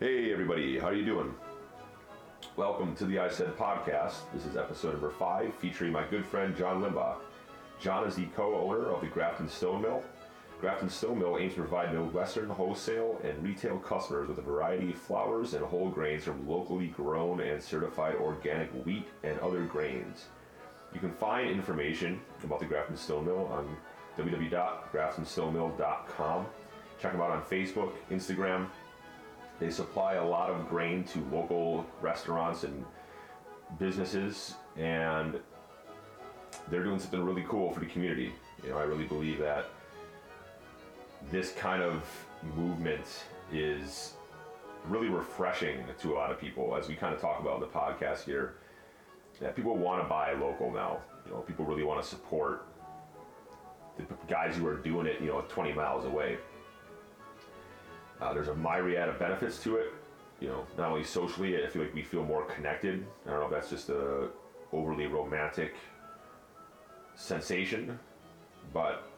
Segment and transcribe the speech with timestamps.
[0.00, 1.34] Hey everybody, how are you doing?
[2.56, 4.14] Welcome to the I Said podcast.
[4.32, 7.16] This is episode number five, featuring my good friend John Limbach.
[7.78, 10.02] John is the co-owner of the Grafton Stone Mill.
[10.58, 14.96] Grafton Stone Mill aims to provide Midwestern wholesale and retail customers with a variety of
[14.96, 20.28] flours and whole grains from locally grown and certified organic wheat and other grains.
[20.94, 23.76] You can find information about the Grafton Stone Mill on
[24.16, 26.46] www.graftonstonemill.com.
[26.98, 28.70] Check them out on Facebook, Instagram,
[29.60, 32.84] they supply a lot of grain to local restaurants and
[33.78, 35.38] businesses, and
[36.68, 38.32] they're doing something really cool for the community.
[38.64, 39.66] You know, I really believe that
[41.30, 42.02] this kind of
[42.56, 43.04] movement
[43.52, 44.14] is
[44.86, 47.66] really refreshing to a lot of people, as we kind of talk about in the
[47.66, 48.54] podcast here.
[49.54, 51.00] People want to buy local now.
[51.26, 52.66] You know, people really want to support
[53.98, 55.20] the guys who are doing it.
[55.20, 56.38] You know, 20 miles away.
[58.20, 59.92] Uh, there's a myriad of benefits to it.
[60.40, 63.06] You know, not only socially, I feel like we feel more connected.
[63.26, 64.28] I don't know if that's just a
[64.72, 65.74] overly romantic
[67.14, 67.98] sensation,
[68.72, 69.10] but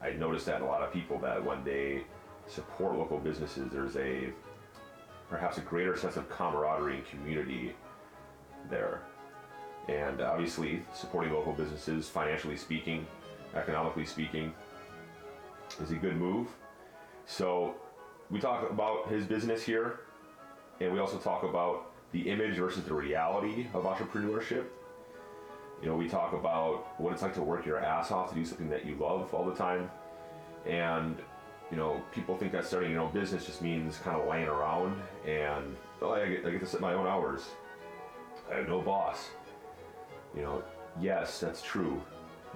[0.00, 2.04] I noticed that in a lot of people that when they
[2.46, 4.32] support local businesses, there's a
[5.28, 7.74] perhaps a greater sense of camaraderie and community
[8.70, 9.00] there.
[9.88, 13.06] And obviously, supporting local businesses, financially speaking,
[13.54, 14.54] economically speaking,
[15.82, 16.48] is a good move.
[17.26, 17.74] So
[18.30, 20.00] we talk about his business here,
[20.80, 24.64] and we also talk about the image versus the reality of entrepreneurship.
[25.82, 28.44] You know, we talk about what it's like to work your ass off to do
[28.44, 29.90] something that you love all the time.
[30.66, 31.16] And,
[31.70, 35.00] you know, people think that starting your own business just means kind of laying around
[35.26, 37.42] and oh, I, get, I get to set my own hours.
[38.50, 39.28] I have no boss.
[40.34, 40.62] You know,
[41.00, 42.00] yes, that's true.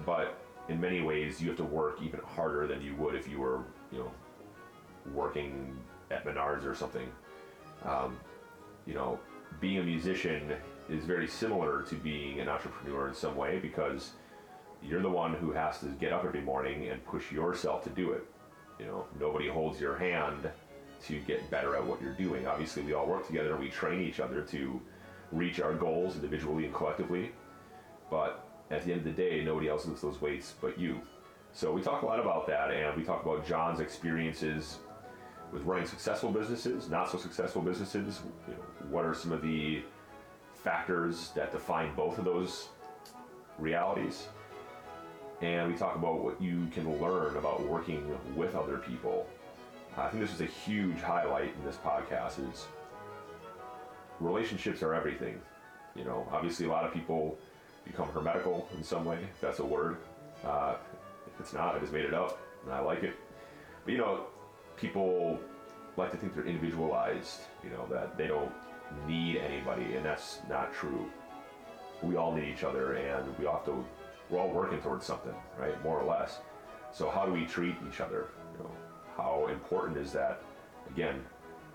[0.05, 0.37] But
[0.69, 3.63] in many ways, you have to work even harder than you would if you were,
[3.91, 4.11] you know,
[5.13, 5.77] working
[6.11, 7.07] at Menards or something.
[7.85, 8.17] Um,
[8.85, 9.19] you know,
[9.59, 10.53] being a musician
[10.89, 14.11] is very similar to being an entrepreneur in some way because
[14.81, 18.11] you're the one who has to get up every morning and push yourself to do
[18.11, 18.23] it.
[18.79, 20.49] You know, nobody holds your hand
[21.03, 22.47] to get better at what you're doing.
[22.47, 24.81] Obviously, we all work together and we train each other to
[25.31, 27.31] reach our goals individually and collectively.
[28.09, 31.01] But at the end of the day, nobody else lifts those weights but you.
[31.51, 34.77] So we talk a lot about that, and we talk about John's experiences
[35.51, 38.21] with running successful businesses, not so successful businesses.
[38.47, 39.81] You know, what are some of the
[40.63, 42.69] factors that define both of those
[43.57, 44.27] realities?
[45.41, 49.25] And we talk about what you can learn about working with other people.
[49.97, 52.67] I think this is a huge highlight in this podcast is
[54.19, 55.39] relationships are everything.
[55.95, 57.37] You know, obviously a lot of people
[57.85, 59.97] become hermetical in some way, that's a word.
[60.45, 60.75] Uh,
[61.27, 63.15] if it's not, I just made it up and I like it.
[63.83, 64.27] But you know,
[64.79, 65.39] people
[65.97, 68.51] like to think they're individualized, you know, that they don't
[69.07, 71.11] need anybody, and that's not true.
[72.01, 73.85] We all need each other, and we have to,
[74.29, 75.81] we're all working towards something, right?
[75.83, 76.39] More or less.
[76.91, 78.29] So, how do we treat each other?
[78.57, 78.71] You know,
[79.17, 80.41] how important is that,
[80.89, 81.23] again,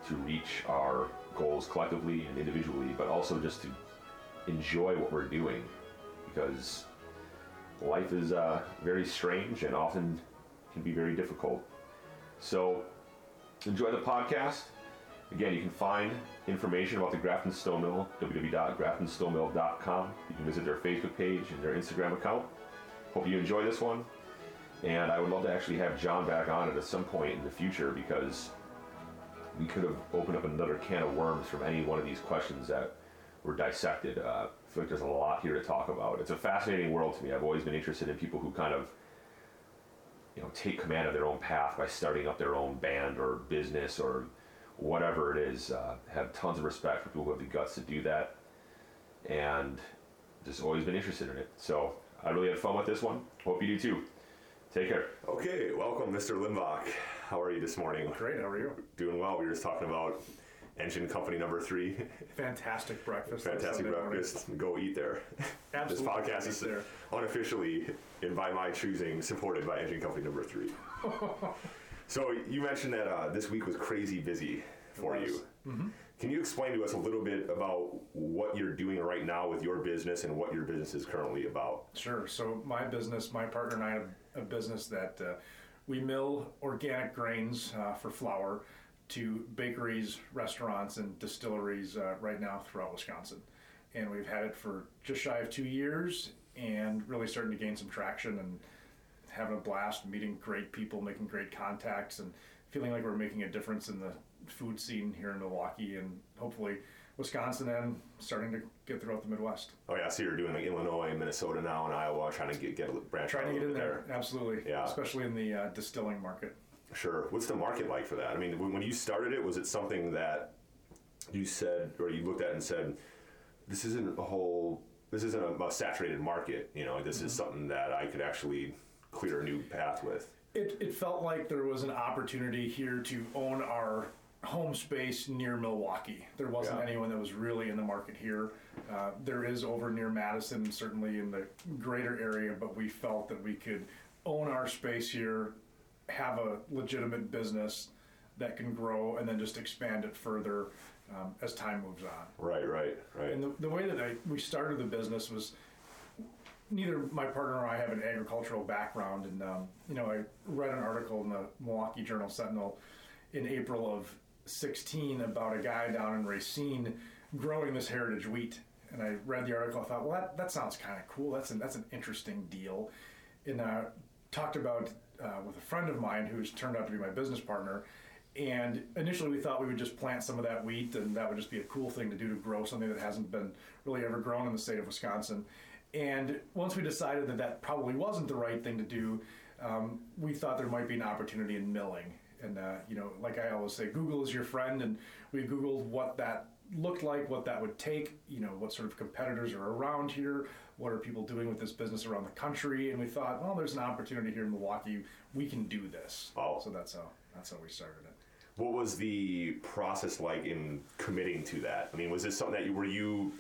[0.09, 3.69] to reach our goals collectively and individually, but also just to
[4.49, 5.63] enjoy what we're doing?
[6.27, 6.85] Because
[7.83, 10.21] life is uh, very strange and often
[10.73, 11.63] can be very difficult.
[12.41, 12.85] So,
[13.67, 14.63] enjoy the podcast.
[15.33, 16.13] Again, you can find
[16.47, 20.11] information about the Grafton Stone Mill, www.graftonstonemill.com.
[20.29, 22.45] You can visit their Facebook page and their Instagram account.
[23.13, 24.05] Hope you enjoy this one.
[24.83, 27.45] And I would love to actually have John back on it at some point in
[27.45, 28.51] the future because
[29.59, 32.69] we could have opened up another can of worms from any one of these questions
[32.69, 32.95] that
[33.45, 34.19] were dissected.
[34.19, 36.21] Uh, I feel like there's a lot here to talk about.
[36.21, 37.33] It's a fascinating world to me.
[37.33, 38.89] I've always been interested in people who kind of
[40.37, 43.37] you know take command of their own path by starting up their own band or
[43.49, 44.27] business or
[44.77, 45.71] whatever it is.
[45.71, 48.37] Uh, have tons of respect for people who have the guts to do that,
[49.29, 49.79] and
[50.45, 51.49] just always been interested in it.
[51.57, 53.23] So I really had fun with this one.
[53.45, 54.03] Hope you do too.
[54.73, 55.07] Take care.
[55.29, 56.37] Okay, welcome, Mr.
[56.37, 56.89] Limbach.
[57.29, 58.11] How are you this morning?
[58.19, 58.41] Great.
[58.41, 58.73] How are you?
[58.97, 59.39] Doing well.
[59.39, 60.21] We were just talking about
[60.79, 61.97] engine company number three.
[62.37, 63.45] Fantastic breakfast.
[63.45, 64.49] Fantastic breakfast.
[64.49, 64.59] Morning.
[64.59, 65.21] Go eat there.
[65.73, 66.07] Absolutely.
[66.07, 66.83] this podcast is there.
[67.13, 67.87] unofficially,
[68.23, 70.71] and by my choosing, supported by engine company number three.
[72.07, 75.43] so you mentioned that uh, this week was crazy busy for you.
[75.67, 75.89] Mm-hmm.
[76.21, 79.63] Can you explain to us a little bit about what you're doing right now with
[79.63, 81.87] your business and what your business is currently about?
[81.95, 82.27] Sure.
[82.29, 85.35] So my business, my partner and I have a business that uh,
[85.89, 88.63] we mill organic grains uh, for flour
[89.09, 93.41] to bakeries, restaurants, and distilleries uh, right now throughout Wisconsin.
[93.95, 97.77] And we've had it for just shy of two years and really starting to gain
[97.77, 98.59] some traction and
[99.29, 102.33] having a blast, meeting great people, making great contacts, and
[102.71, 104.13] feeling like we're making a difference in the
[104.47, 106.77] food scene here in Milwaukee and hopefully
[107.17, 109.71] Wisconsin and starting to get throughout the Midwest.
[109.89, 112.89] Oh yeah, so you're doing like Illinois, Minnesota now, and Iowa, trying to get get
[112.89, 114.71] a branch Trying to get in there, bit absolutely.
[114.71, 114.85] Yeah.
[114.85, 116.57] Especially in the uh, distilling market.
[116.95, 117.27] Sure.
[117.31, 118.29] What's the market like for that?
[118.29, 120.53] I mean, when, you started it, was it something that
[121.33, 122.97] you said or you looked at and said,
[123.67, 124.81] "This isn't a whole,
[125.11, 126.71] this isn't a, a saturated market.
[126.75, 128.75] You know, this is something that I could actually
[129.11, 133.27] clear a new path with." It, it felt like there was an opportunity here to
[133.35, 134.07] own our
[134.45, 136.25] home space near Milwaukee.
[136.37, 136.87] There wasn't Yeah.
[136.87, 138.53] anyone that was really in the market here.
[138.93, 141.47] Uh, there is over near Madison, certainly in the
[141.81, 143.85] greater area, but we felt that we could
[144.27, 145.55] own our space here,
[146.09, 147.89] have a legitimate business
[148.39, 150.69] that can grow, and then just expand it further
[151.11, 152.27] um, as time moves on.
[152.39, 153.33] Right, right, right.
[153.33, 155.53] And the, the way that I, we started the business was
[156.71, 159.27] neither my partner or I have an agricultural background.
[159.27, 162.79] And, um, you know, I read an article in the Milwaukee Journal Sentinel
[163.33, 164.13] in April of
[164.47, 166.95] 16 about a guy down in Racine
[167.37, 168.61] growing this heritage wheat.
[168.93, 169.81] And I read the article.
[169.81, 171.33] I thought, well, that, that sounds kind of cool.
[171.33, 172.91] That's an, that's an interesting deal.
[173.47, 173.83] And uh,
[174.31, 174.91] talked about
[175.23, 177.85] uh, with a friend of mine who's turned out to be my business partner.
[178.37, 181.39] And initially, we thought we would just plant some of that wheat, and that would
[181.39, 183.53] just be a cool thing to do to grow something that hasn't been
[183.85, 185.45] really ever grown in the state of Wisconsin.
[185.93, 189.21] And once we decided that that probably wasn't the right thing to do,
[189.63, 192.13] um, we thought there might be an opportunity in milling.
[192.43, 194.99] And uh, you know, like I always say, Google is your friend, and
[195.31, 198.97] we Googled what that looked like, what that would take, you know, what sort of
[198.97, 200.47] competitors are around here,
[200.77, 203.75] what are people doing with this business around the country, and we thought, well, there's
[203.75, 206.33] an opportunity here in Milwaukee, we can do this.
[206.37, 206.61] Oh.
[206.63, 207.03] So that's how
[207.35, 208.13] that's how we started it.
[208.57, 211.91] What was the process like in committing to that?
[211.93, 213.33] I mean, was this something that you were you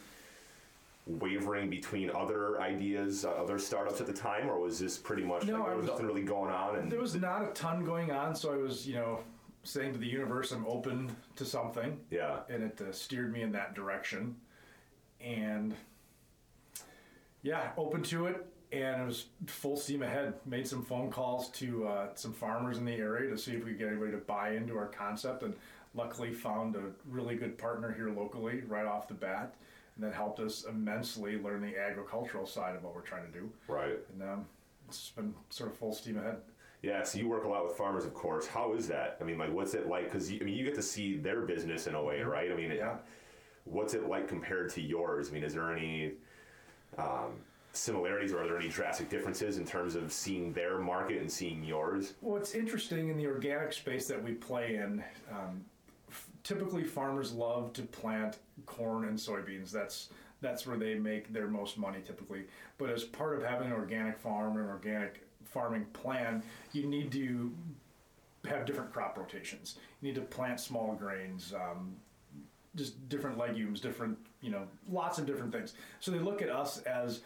[1.06, 5.44] wavering between other ideas, uh, other startups at the time, or was this pretty much
[5.44, 6.76] No, like I there was was- nothing really going on?
[6.76, 9.20] And There was not a ton going on, so I was, you know,
[9.64, 11.98] saying to the universe, I'm open to something.
[12.10, 14.36] yeah, and it uh, steered me in that direction.
[15.20, 15.74] And
[17.42, 20.34] yeah, open to it, and it was full steam ahead.
[20.46, 23.70] Made some phone calls to uh, some farmers in the area to see if we
[23.70, 25.54] could get anybody to buy into our concept, and
[25.94, 29.54] luckily found a really good partner here locally right off the bat,
[29.96, 33.50] and that helped us immensely learn the agricultural side of what we're trying to do.
[33.68, 33.98] right.
[34.12, 34.46] And um,
[34.88, 36.36] it's been sort of full steam ahead.
[36.84, 38.46] Yeah, so you work a lot with farmers, of course.
[38.46, 39.16] How is that?
[39.18, 40.04] I mean, like, what's it like?
[40.04, 42.52] Because I mean, you get to see their business in a way, right?
[42.52, 42.84] I mean, it-
[43.64, 45.30] what's it like compared to yours?
[45.30, 46.12] I mean, is there any
[46.98, 47.40] um,
[47.72, 51.64] similarities, or are there any drastic differences in terms of seeing their market and seeing
[51.64, 52.12] yours?
[52.20, 55.02] What's interesting in the organic space that we play in,
[55.32, 55.64] um,
[56.10, 59.70] f- typically farmers love to plant corn and soybeans.
[59.70, 60.10] That's
[60.42, 62.44] that's where they make their most money typically.
[62.76, 65.23] But as part of having an organic farm and an organic
[65.54, 66.42] farming plan,
[66.72, 67.52] you need to
[68.46, 69.76] have different crop rotations.
[70.00, 71.94] You need to plant small grains, um,
[72.76, 75.74] just different legumes, different, you know, lots of different things.
[76.00, 77.20] So they look at us as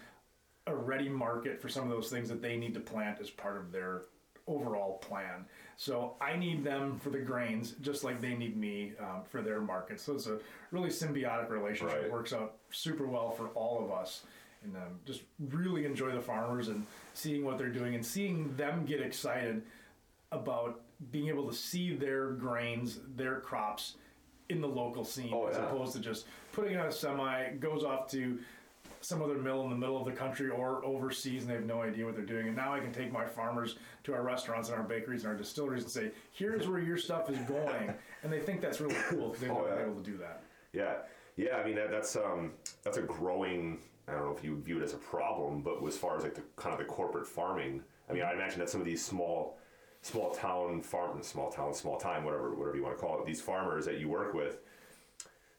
[0.66, 3.56] a ready market for some of those things that they need to plant as part
[3.56, 4.02] of their
[4.46, 5.44] overall plan.
[5.76, 9.60] So I need them for the grains, just like they need me um, for their
[9.60, 10.00] market.
[10.00, 10.38] So it's a
[10.70, 11.96] really symbiotic relationship.
[11.96, 12.06] Right.
[12.06, 14.24] It works out super well for all of us.
[14.64, 16.84] And um, just really enjoy the farmers and
[17.14, 19.62] seeing what they're doing and seeing them get excited
[20.32, 20.80] about
[21.12, 23.94] being able to see their grains, their crops
[24.48, 25.64] in the local scene Oh, as yeah.
[25.66, 28.38] opposed to just putting it on a semi, goes off to
[29.00, 31.82] some other mill in the middle of the country or overseas and they have no
[31.82, 32.48] idea what they're doing.
[32.48, 35.38] And now I can take my farmers to our restaurants and our bakeries and our
[35.38, 37.94] distilleries and say, here's where your stuff is going.
[38.24, 39.76] and they think that's really cool because they've Oh, yeah.
[39.76, 40.42] been able to do that.
[40.72, 40.94] Yeah,
[41.36, 41.56] yeah.
[41.58, 43.78] I mean, that, that's um, that's a growing.
[44.08, 46.34] I don't know if you view it as a problem, but as far as like
[46.34, 49.58] the kind of the corporate farming, I mean, I imagine that some of these small,
[50.02, 53.40] small town farm, small town, small time, whatever, whatever you want to call it, these
[53.42, 54.60] farmers that you work with,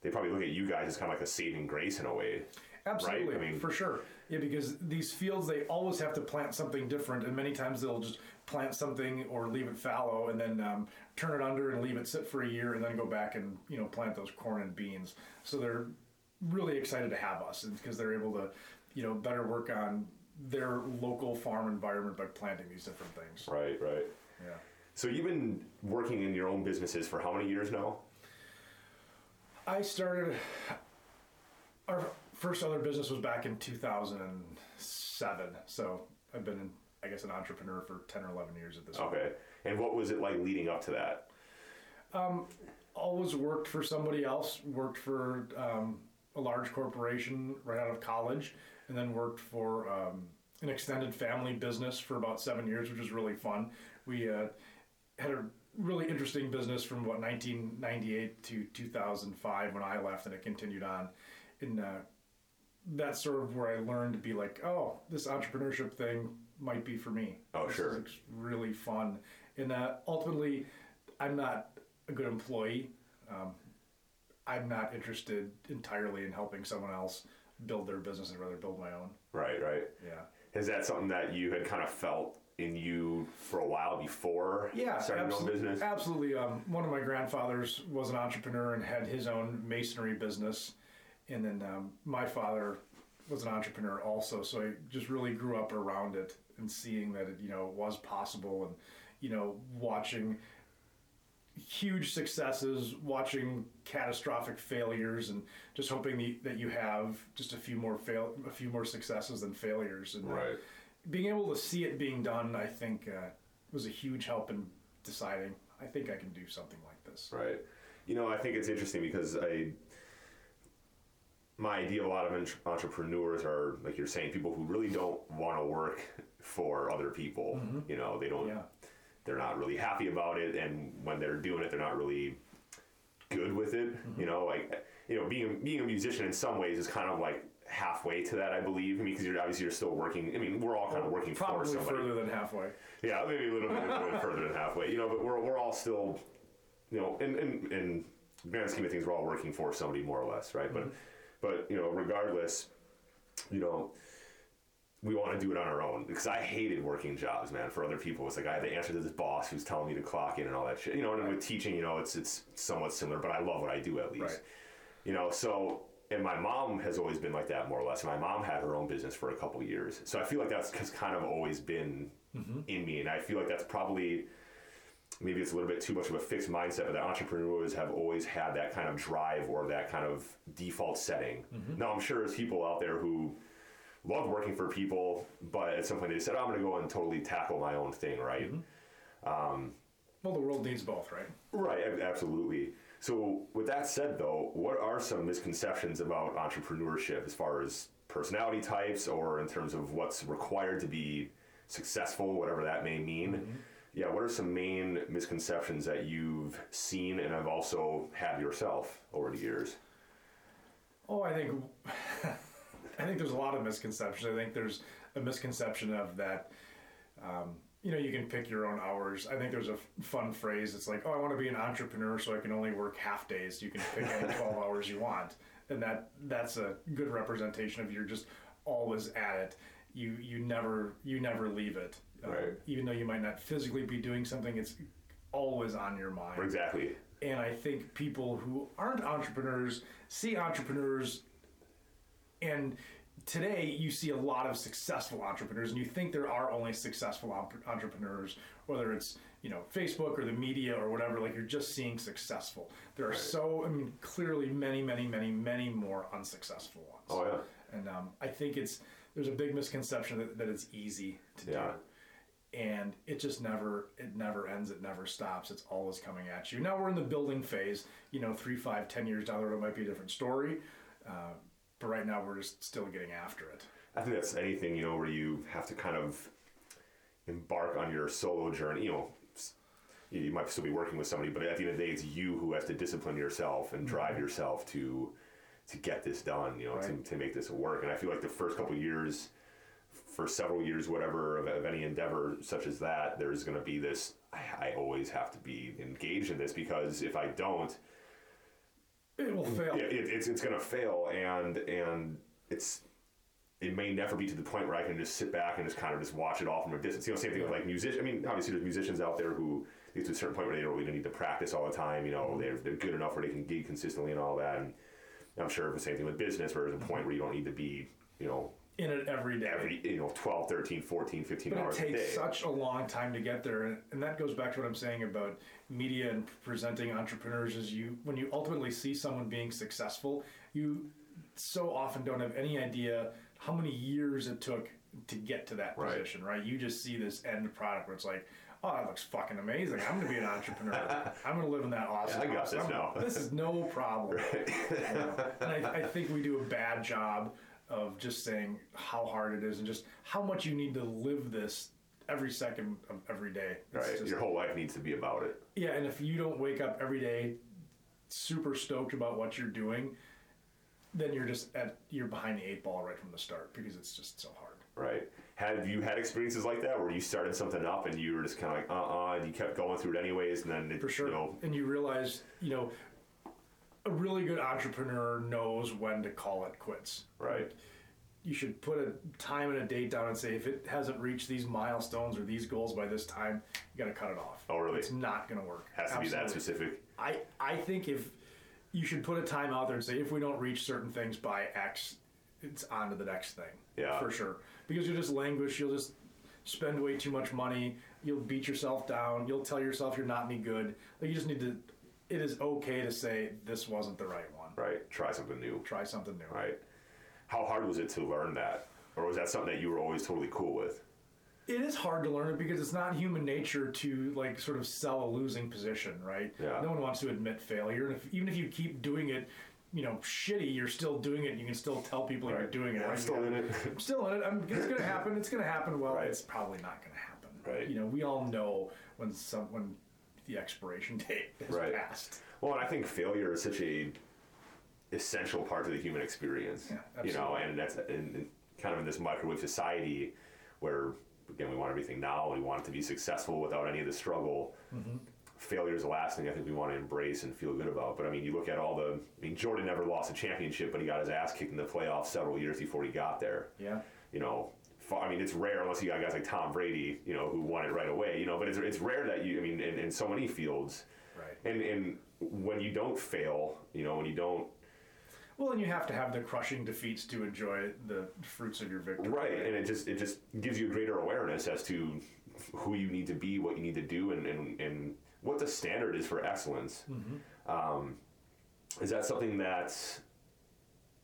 [0.01, 2.13] they probably look at you guys as kind of like a saving grace in a
[2.13, 2.43] way.
[2.85, 4.01] Absolutely, I mean- for sure.
[4.29, 7.99] Yeah, because these fields they always have to plant something different, and many times they'll
[7.99, 11.97] just plant something or leave it fallow, and then um, turn it under and leave
[11.97, 14.61] it sit for a year, and then go back and you know plant those corn
[14.61, 15.15] and beans.
[15.43, 15.87] So they're
[16.47, 18.49] really excited to have us, because they're able to,
[18.93, 20.07] you know, better work on
[20.49, 23.47] their local farm environment by planting these different things.
[23.47, 24.05] Right, right.
[24.41, 24.53] Yeah.
[24.95, 27.97] So you've been working in your own businesses for how many years now?
[29.67, 30.35] I started
[31.89, 35.45] our first other business was back in 2007.
[35.65, 36.01] So
[36.33, 36.69] I've been,
[37.03, 39.13] I guess, an entrepreneur for 10 or 11 years at this point.
[39.13, 39.31] Okay.
[39.65, 41.27] And what was it like leading up to that?
[42.95, 44.59] Always worked for somebody else.
[44.65, 45.99] Worked for um,
[46.35, 48.55] a large corporation right out of college,
[48.87, 50.23] and then worked for um,
[50.61, 53.71] an extended family business for about seven years, which was really fun.
[54.05, 54.47] We uh,
[55.17, 55.43] had a
[55.77, 61.09] really interesting business from what 1998 to 2005 when I left, and it continued on.
[61.61, 61.99] And uh,
[62.95, 66.97] that's sort of where I learned to be like, oh, this entrepreneurship thing might be
[66.97, 67.37] for me.
[67.53, 67.97] Oh, This sure.
[67.97, 69.19] it's really fun.
[69.57, 70.65] And uh, ultimately,
[71.19, 71.71] I'm not
[72.07, 72.89] a good employee.
[73.29, 73.51] Um,
[74.49, 77.27] I'm not interested entirely in helping someone else
[77.65, 78.31] build their business.
[78.31, 79.09] I'd rather build my own.
[79.31, 79.83] Right, right.
[80.03, 80.59] Yeah.
[80.59, 84.71] Is that something that you had kind of felt in you for a while before
[84.73, 85.81] Yeah, starting your own business?
[85.81, 86.35] Absolutely.
[86.35, 90.73] Um, one of my grandfathers was an entrepreneur and had his own masonry business,
[91.29, 92.79] and then um, my father
[93.29, 94.41] was an entrepreneur also.
[94.41, 97.97] So I just really grew up around it and seeing that it, you know, was
[97.97, 98.75] possible, and
[99.19, 100.37] you know, watching
[101.59, 105.41] huge successes, watching catastrophic failures, and
[105.73, 109.41] just hoping the, that you have just a few more fail, a few more successes
[109.41, 110.57] than failures, and uh, Right.
[111.09, 113.29] being able to see it being done, I think, uh,
[113.71, 114.65] was a huge help in
[115.03, 115.55] deciding.
[115.81, 117.29] I think I can do something like this.
[117.31, 117.59] Right.
[118.05, 119.71] You know, I think it's interesting because I,
[121.57, 125.19] my idea of a lot of entrepreneurs are like you're saying, people who really don't
[125.31, 126.01] want to work
[126.41, 127.59] for other people.
[127.87, 128.47] You know, they don't.
[128.47, 128.61] Yeah.
[129.25, 132.37] They're not really happy about it, and when they're doing it, they're not really
[133.29, 133.89] good with it.
[134.17, 137.19] You know, like you know, being being a musician in some ways is kind of
[137.19, 138.99] like halfway to that, I believe.
[138.99, 140.31] I mean, because you're obviously you're still working.
[140.35, 141.97] I mean, we're all kind of working for Probably somebody.
[141.97, 142.69] further than halfway.
[143.03, 144.91] Yeah, maybe a little bit, a little bit further than halfway.
[144.91, 146.19] You know, but we're, we're all still,
[146.91, 148.05] you know, in, in, in
[148.49, 150.73] grand scheme of things, we're all working for somebody more or less, right?
[150.73, 150.91] But, mm-hmm.
[151.41, 152.67] but you know, regardless,
[153.51, 153.91] you know,
[155.01, 157.69] we want to do it on our own because I hated working jobs, man.
[157.69, 159.93] For other people, it's like I had to answer to this boss who's telling me
[159.93, 160.95] to clock in and all that shit.
[160.95, 163.71] You know, and with teaching, you know, it's it's somewhat similar, but I love what
[163.71, 164.23] I do at least.
[164.23, 164.39] Right.
[165.05, 168.03] You know, so and my mom has always been like that more or less.
[168.03, 170.71] My mom had her own business for a couple years, so I feel like that's
[170.71, 172.59] has kind of always been mm-hmm.
[172.67, 174.25] in me, and I feel like that's probably
[175.21, 177.91] maybe it's a little bit too much of a fixed mindset, but that entrepreneurs have
[177.91, 180.25] always had that kind of drive or that kind of
[180.55, 181.43] default setting.
[181.53, 181.77] Mm-hmm.
[181.77, 183.35] Now, I'm sure there's people out there who
[184.07, 186.77] loved working for people, but at some point they said, oh, I'm going to go
[186.77, 188.51] and totally tackle my own thing, right?
[188.51, 189.29] Mm-hmm.
[189.29, 189.71] Um,
[190.23, 191.27] well, the world needs both, right?
[191.51, 192.71] Right, absolutely.
[192.99, 198.59] So, with that said, though, what are some misconceptions about entrepreneurship as far as personality
[198.59, 201.29] types or in terms of what's required to be
[201.67, 203.33] successful, whatever that may mean?
[203.33, 203.51] Mm-hmm.
[203.93, 209.31] Yeah, what are some main misconceptions that you've seen and have also had yourself over
[209.31, 209.77] the years?
[211.07, 211.63] Oh, I think
[212.99, 214.25] I think there's a lot of misconceptions.
[214.31, 214.81] I think there's
[215.15, 216.51] a misconception of that.
[217.23, 219.25] Um, you know, you can pick your own hours.
[219.27, 220.75] I think there's a f- fun phrase.
[220.75, 223.27] It's like, oh, I want to be an entrepreneur, so I can only work half
[223.27, 223.61] days.
[223.61, 225.35] You can pick any 12 hours you want,
[225.69, 228.25] and that that's a good representation of you're just
[228.65, 229.55] always at it.
[229.93, 231.95] You you never you never leave it.
[232.23, 232.43] Um, Right.
[232.67, 234.73] even though you might not physically be doing something, it's
[235.31, 236.43] always on your mind.
[236.43, 236.97] Exactly.
[237.21, 241.21] And I think people who aren't entrepreneurs see entrepreneurs,
[242.41, 242.75] and
[243.25, 247.31] today you see a lot of successful entrepreneurs, and you think there are only successful
[247.31, 251.19] entre- entrepreneurs, whether it's you know Facebook or the media or whatever.
[251.19, 252.69] Like you're just seeing successful.
[252.95, 257.05] There are so I mean clearly many many many many more unsuccessful ones.
[257.09, 257.77] Oh, yeah.
[257.77, 258.79] And um, I think it's
[259.15, 261.63] there's a big misconception that, that it's easy to Yeah.
[261.67, 261.69] do
[262.57, 266.59] and it just never it never ends it never stops it's always coming at you
[266.59, 269.57] now we're in the building phase you know three five ten years down the road
[269.57, 270.57] it might be a different story
[271.07, 271.33] uh,
[271.79, 273.63] but right now we're just still getting after it
[273.95, 276.29] I think that's anything, you know, where you have to kind of
[277.27, 278.85] embark on your solo journey.
[278.85, 279.07] You know,
[280.11, 282.03] you might still be working with somebody, but at the end of the day, it's
[282.03, 284.21] you who has to discipline yourself and drive mm-hmm.
[284.21, 285.11] yourself to
[285.67, 286.59] to get this done.
[286.59, 287.03] You know, Right.
[287.03, 287.83] to, to make this work.
[287.83, 289.29] And I feel like the first couple years,
[290.15, 293.79] for several years, whatever of, of any endeavor such as that, there's going to be
[293.79, 294.13] this.
[294.33, 297.75] I, I always have to be engaged in this because if I don't,
[299.19, 302.17] it will fail it, it, it's it's gonna fail and and
[302.49, 302.81] it's
[303.61, 305.77] it may never be to the point where I can just sit back and just
[305.77, 307.05] kind of just watch it all from a distance.
[307.05, 307.99] You know, same thing with like musicians.
[307.99, 310.61] I mean, obviously there's musicians out there who get to a certain point where they
[310.61, 312.05] don't really need to practice all the time.
[312.05, 312.39] You know, mm-hmm.
[312.39, 314.59] they're they're good enough where they can gig consistently and all that.
[314.59, 314.73] And
[315.37, 317.45] I'm sure the same thing with business, where there's a point where you don't need
[317.45, 321.51] to be, you know, in it every day every you know 12, 13, 14, 15
[321.53, 321.91] but it hours a day.
[321.93, 324.65] takes such a long time to get there and, and that goes back to what
[324.67, 325.37] i'm saying about
[325.69, 330.89] media and presenting entrepreneurs is you when you ultimately see someone being successful you
[331.35, 334.69] so often don't have any idea how many years it took
[335.07, 335.91] to get to that Right.
[335.97, 338.25] position right you just see this end product where it's like
[338.63, 341.87] oh that looks fucking amazing i'm gonna be an entrepreneur i'm gonna live in that
[341.89, 342.51] awesome I got house.
[342.51, 345.13] this now." this is no problem you know?
[345.41, 347.33] and I, I think we do a bad job
[347.69, 351.31] of just saying how hard it is and just how much you need to live
[351.31, 351.69] this
[352.07, 353.57] every second of every day.
[353.73, 353.97] It's Right.
[353.99, 355.41] just- Your whole life needs to be about it.
[355.55, 357.35] yeah, and if you don't wake up every day
[358.07, 359.95] super stoked about what you're doing,
[360.95, 363.95] then you're just at you're behind the eight ball right from the start because it's
[363.95, 364.55] just so hard.
[364.75, 365.07] Right.
[365.35, 368.39] Have you had experiences like that where you started something up and you were just
[368.39, 368.73] kind of like, uh
[369.11, 371.07] uh and you kept going through it anyways, and then it, For sure.
[371.07, 372.71] you know, And you realize, you know,
[373.89, 377.03] a really good entrepreneur knows when to call it quits.
[377.17, 377.51] right.
[378.25, 381.29] You should put a time and a date down and say if it hasn't reached
[381.29, 384.43] these milestones or these goals by this time, you got to cut it off.
[384.49, 384.77] Oh, really?
[384.79, 385.67] It's not going to work.
[385.75, 386.83] Has to be that specific.
[386.99, 388.09] I I think if
[388.73, 391.15] you should put a time out there and say if we don't reach certain things
[391.15, 391.95] by X,
[392.41, 393.45] it's on to the next thing.
[393.77, 393.97] Yeah.
[393.99, 394.37] For sure.
[394.67, 395.93] Because you'll just languish, you'll just
[396.43, 400.37] spend way too much money, you'll beat yourself down, you'll tell yourself you're not any
[400.37, 400.75] good.
[401.01, 401.57] Like you just need to
[402.09, 404.49] it is okay to say this wasn't the right one.
[404.55, 404.89] Right.
[404.89, 405.61] Try something new.
[405.63, 406.25] Try something new.
[406.35, 406.59] Right.
[407.27, 408.67] How hard was it to learn that?
[408.95, 410.83] Or was that something that you were always totally cool with?
[411.47, 414.67] It is hard to learn it because it's not human nature to like sort of
[414.67, 416.33] sell a losing position, right?
[416.39, 416.59] Yeah.
[416.61, 419.27] No one wants to admit failure, and if, even if you keep doing it,
[419.73, 421.31] you know, shitty, you're still doing it.
[421.31, 422.79] and You can still tell people you're doing it.
[422.79, 422.99] Yeah, I'm right?
[422.99, 423.51] still in it.
[423.65, 424.23] I'm still in it.
[424.25, 425.17] I'm, it's gonna happen.
[425.17, 425.79] It's gonna happen.
[425.79, 426.07] Well, Right.
[426.07, 427.29] it's probably not gonna happen.
[427.45, 427.67] Right.
[427.69, 429.75] You know, we all know when some when
[430.29, 431.73] the expiration date has Right.
[431.73, 432.21] passed.
[432.41, 433.91] Well, and I think failure is such a
[434.93, 436.67] essential part of the human experience.
[436.71, 440.13] Yeah, you know, and that's in, in kind of in this microwave society
[440.61, 440.91] where
[441.29, 442.31] again we want everything now.
[442.33, 444.53] We want it to be successful without any of the struggle.
[444.73, 444.97] Mm-hmm.
[445.37, 447.97] Failure is the last thing I think we want to embrace and feel good about.
[447.97, 448.99] But I mean, you look at all the.
[449.17, 451.63] I mean, Jordan never lost a championship, but he got his ass kicked in the
[451.63, 453.79] playoffs several years before he got there Yeah.
[454.11, 454.49] you know,
[454.89, 457.41] fa- I mean, it's rare unless you got guys like Tom Brady, you know, who
[457.41, 459.79] won it right away, you know, but it's, it's rare that you, I mean, in,
[459.79, 460.85] in so many fields.
[461.17, 461.37] Right.
[461.45, 464.47] And, and when you don't fail, you know, when you don't,
[465.37, 468.81] Well, and you have to have the crushing defeats to enjoy the fruits of your
[468.81, 469.07] victory.
[469.09, 471.99] right, and it just, it just gives you a greater awareness as to
[472.53, 475.47] who you need to be, what you need to do, and, and, and what the
[475.47, 476.83] standard is for excellence.
[477.47, 477.95] Um,
[478.81, 479.75] is that something that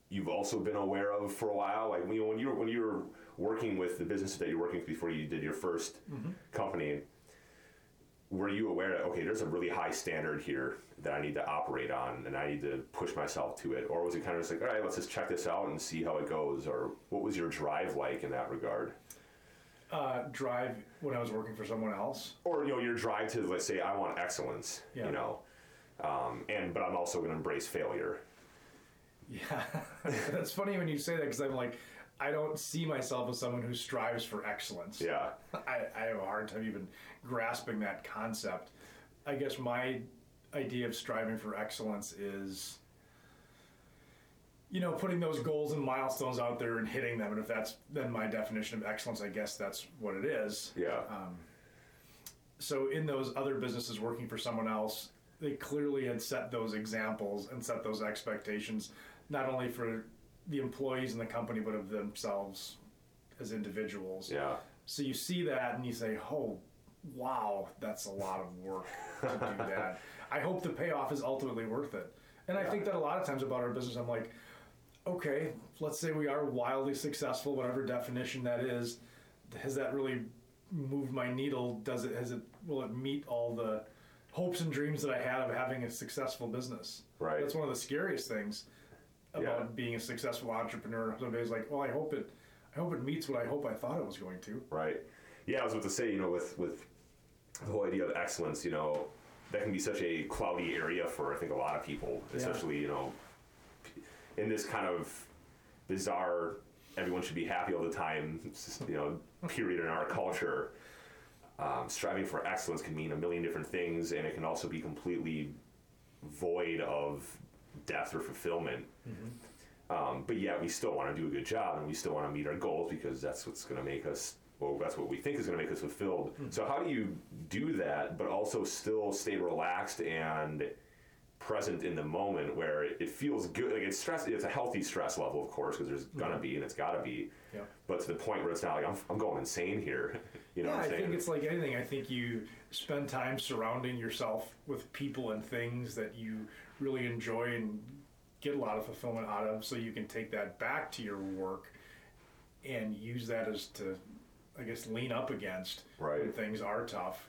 [0.08, 1.90] you've also been aware of for a while?
[1.90, 3.02] Like you know, when you were when you were
[3.38, 5.92] working with the businesses that you're working with before you did your 1st
[6.52, 7.00] company,
[8.30, 11.46] were you aware that okay, there's a really high standard here that I need to
[11.46, 14.42] operate on, and I need to push myself to it, or was it kind of
[14.42, 16.92] just like, all right, let's just check this out and see how it goes, or
[17.10, 18.92] what was your drive like in that regard?
[19.92, 22.32] Uh, drive when I was working for someone else.
[22.44, 25.06] or you know your drive to let's say I want excellence, Yeah.
[25.06, 25.38] you know,
[26.02, 28.20] um, and but I'm also going to embrace failure.
[29.30, 29.62] Yeah,
[30.32, 31.78] that's funny when you say that because I'm like,
[32.18, 35.00] I don't see myself as someone who strives for excellence.
[35.00, 36.88] Yeah, I, I have a hard time even
[37.26, 38.70] grasping that concept.
[39.26, 40.00] I guess my
[40.54, 42.78] idea of striving for excellence is,
[44.70, 47.32] you know, putting those goals and milestones out there and hitting them.
[47.32, 50.72] And if that's then my definition of excellence, I guess that's what it is.
[50.76, 51.36] yeah, um,
[52.58, 57.50] So in those other businesses working for someone else, they clearly had set those examples
[57.50, 58.92] and set those expectations,
[59.28, 60.06] not only for
[60.48, 62.76] the employees in the company, but of themselves
[63.40, 64.30] as individuals.
[64.30, 64.56] yeah,
[64.86, 66.58] So you see that and you say, "Oh,
[67.14, 68.86] wow, that's a lot of work
[69.20, 72.12] to do that." I hope the payoff is ultimately worth it.
[72.48, 74.30] And I think that a lot of times about our business, I'm like,
[75.06, 78.98] okay, let's say we are wildly successful, whatever definition that is.
[79.58, 80.22] Has that really
[80.72, 81.80] moved my needle?
[81.84, 82.14] Does it?
[82.14, 82.40] Has it?
[82.66, 83.84] Will it meet all the
[84.32, 87.02] hopes and dreams that I had of having a successful business?
[87.18, 87.40] Right.
[87.40, 88.64] That's one of the scariest things
[89.38, 89.66] about Yeah.
[89.74, 91.14] being a successful entrepreneur.
[91.18, 92.30] Somebody's like, well, I hope it.
[92.74, 94.62] I hope it meets what I hope I thought it was going to.
[94.70, 95.00] right.
[95.46, 96.84] Yeah, I was about to say, you know, with with
[97.64, 99.06] the whole idea of excellence, you know,
[99.52, 102.38] that can be such a cloudy area for I think a lot of people, Yeah.
[102.38, 103.12] especially you know,
[104.36, 105.26] in this kind of
[105.88, 106.56] bizarre,
[106.96, 108.40] everyone should be happy all the time,
[108.88, 110.72] you know, period in our culture.
[111.58, 114.80] Um, striving for excellence can mean a million different things, and it can also be
[114.80, 115.54] completely
[116.24, 117.24] void of
[117.84, 118.84] depth or fulfillment.
[119.08, 119.28] Mm-hmm.
[119.88, 122.26] Um, but yet, we still want to do a good job, and we still want
[122.26, 124.34] to meet our goals because that's what's going to make us.
[124.58, 126.32] Well, that's what we think is going to make us fulfilled.
[126.40, 126.52] Mm.
[126.52, 127.16] So, how do you
[127.50, 130.64] do that, but also still stay relaxed and
[131.38, 133.72] present in the moment where it, it feels good?
[133.72, 134.26] Like it's stress.
[134.26, 136.18] It's a healthy stress level, of course, because there's mm-hmm.
[136.18, 137.30] gonna be and it's got to be.
[137.54, 137.60] Yeah.
[137.86, 140.18] But to the point where it's not like I'm, I'm going insane here.
[140.56, 141.76] You know yeah, I think it's like anything.
[141.76, 146.46] I think you spend time surrounding yourself with people and things that you
[146.80, 147.80] really enjoy and
[148.40, 151.18] get a lot of fulfillment out of, so you can take that back to your
[151.18, 151.72] work
[152.64, 153.96] and use that as to,
[154.58, 156.20] I guess, lean up against right.
[156.20, 157.28] when things are tough.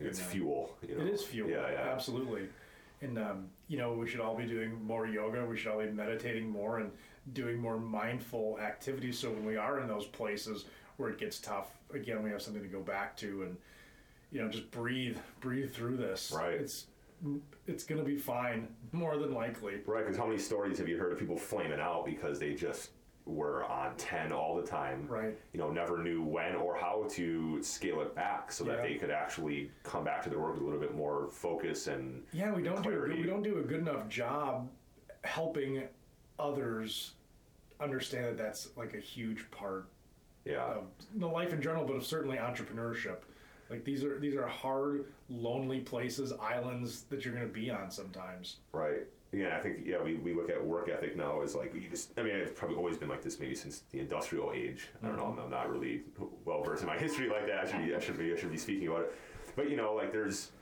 [0.00, 0.76] it's uh, fuel.
[0.86, 1.04] You know?
[1.04, 1.50] It is fuel.
[1.50, 1.88] Yeah, yeah.
[1.92, 2.48] Absolutely.
[3.02, 5.44] And, um, you know, we should all be doing more yoga.
[5.44, 6.90] We should all be meditating more and
[7.32, 9.18] doing more mindful activities.
[9.18, 10.64] So when we are in those places,
[10.96, 13.56] where it gets tough, again, we have something to go back to and,
[14.32, 16.32] you know, just breathe, breathe through this.
[16.34, 16.54] Right.
[16.54, 16.86] It's,
[17.66, 19.74] it's going to be fine, more than likely.
[19.86, 22.90] Right, because how many stories have you heard of people flaming out because they just
[23.24, 25.06] were on 10 all the time?
[25.08, 25.36] Right.
[25.52, 29.10] You know, never knew when or how to scale it back so that they could
[29.10, 32.22] actually come back to their work with a little bit more focus and.
[32.32, 34.68] Yeah, we don't do a we don't do a good enough job
[35.24, 35.82] helping
[36.38, 37.12] others
[37.80, 39.88] understand that that's like a huge part
[40.44, 40.62] Yeah.
[40.62, 40.84] of
[41.16, 43.16] the life in general, but of certainly entrepreneurship.
[43.70, 47.90] Like these are these are hard, lonely places, islands that you're going to be on
[47.90, 48.56] sometimes.
[48.72, 49.06] Right.
[49.32, 52.12] Yeah, I think yeah we, we look at work ethic now as like you just
[52.18, 54.88] I mean it's probably always been like this maybe since the industrial age.
[55.02, 55.26] I don't know.
[55.26, 56.02] I'm, I'm not really
[56.44, 57.66] well versed in my history like that.
[57.66, 59.14] I should be I should be I should be speaking about it.
[59.56, 60.52] But you know like there's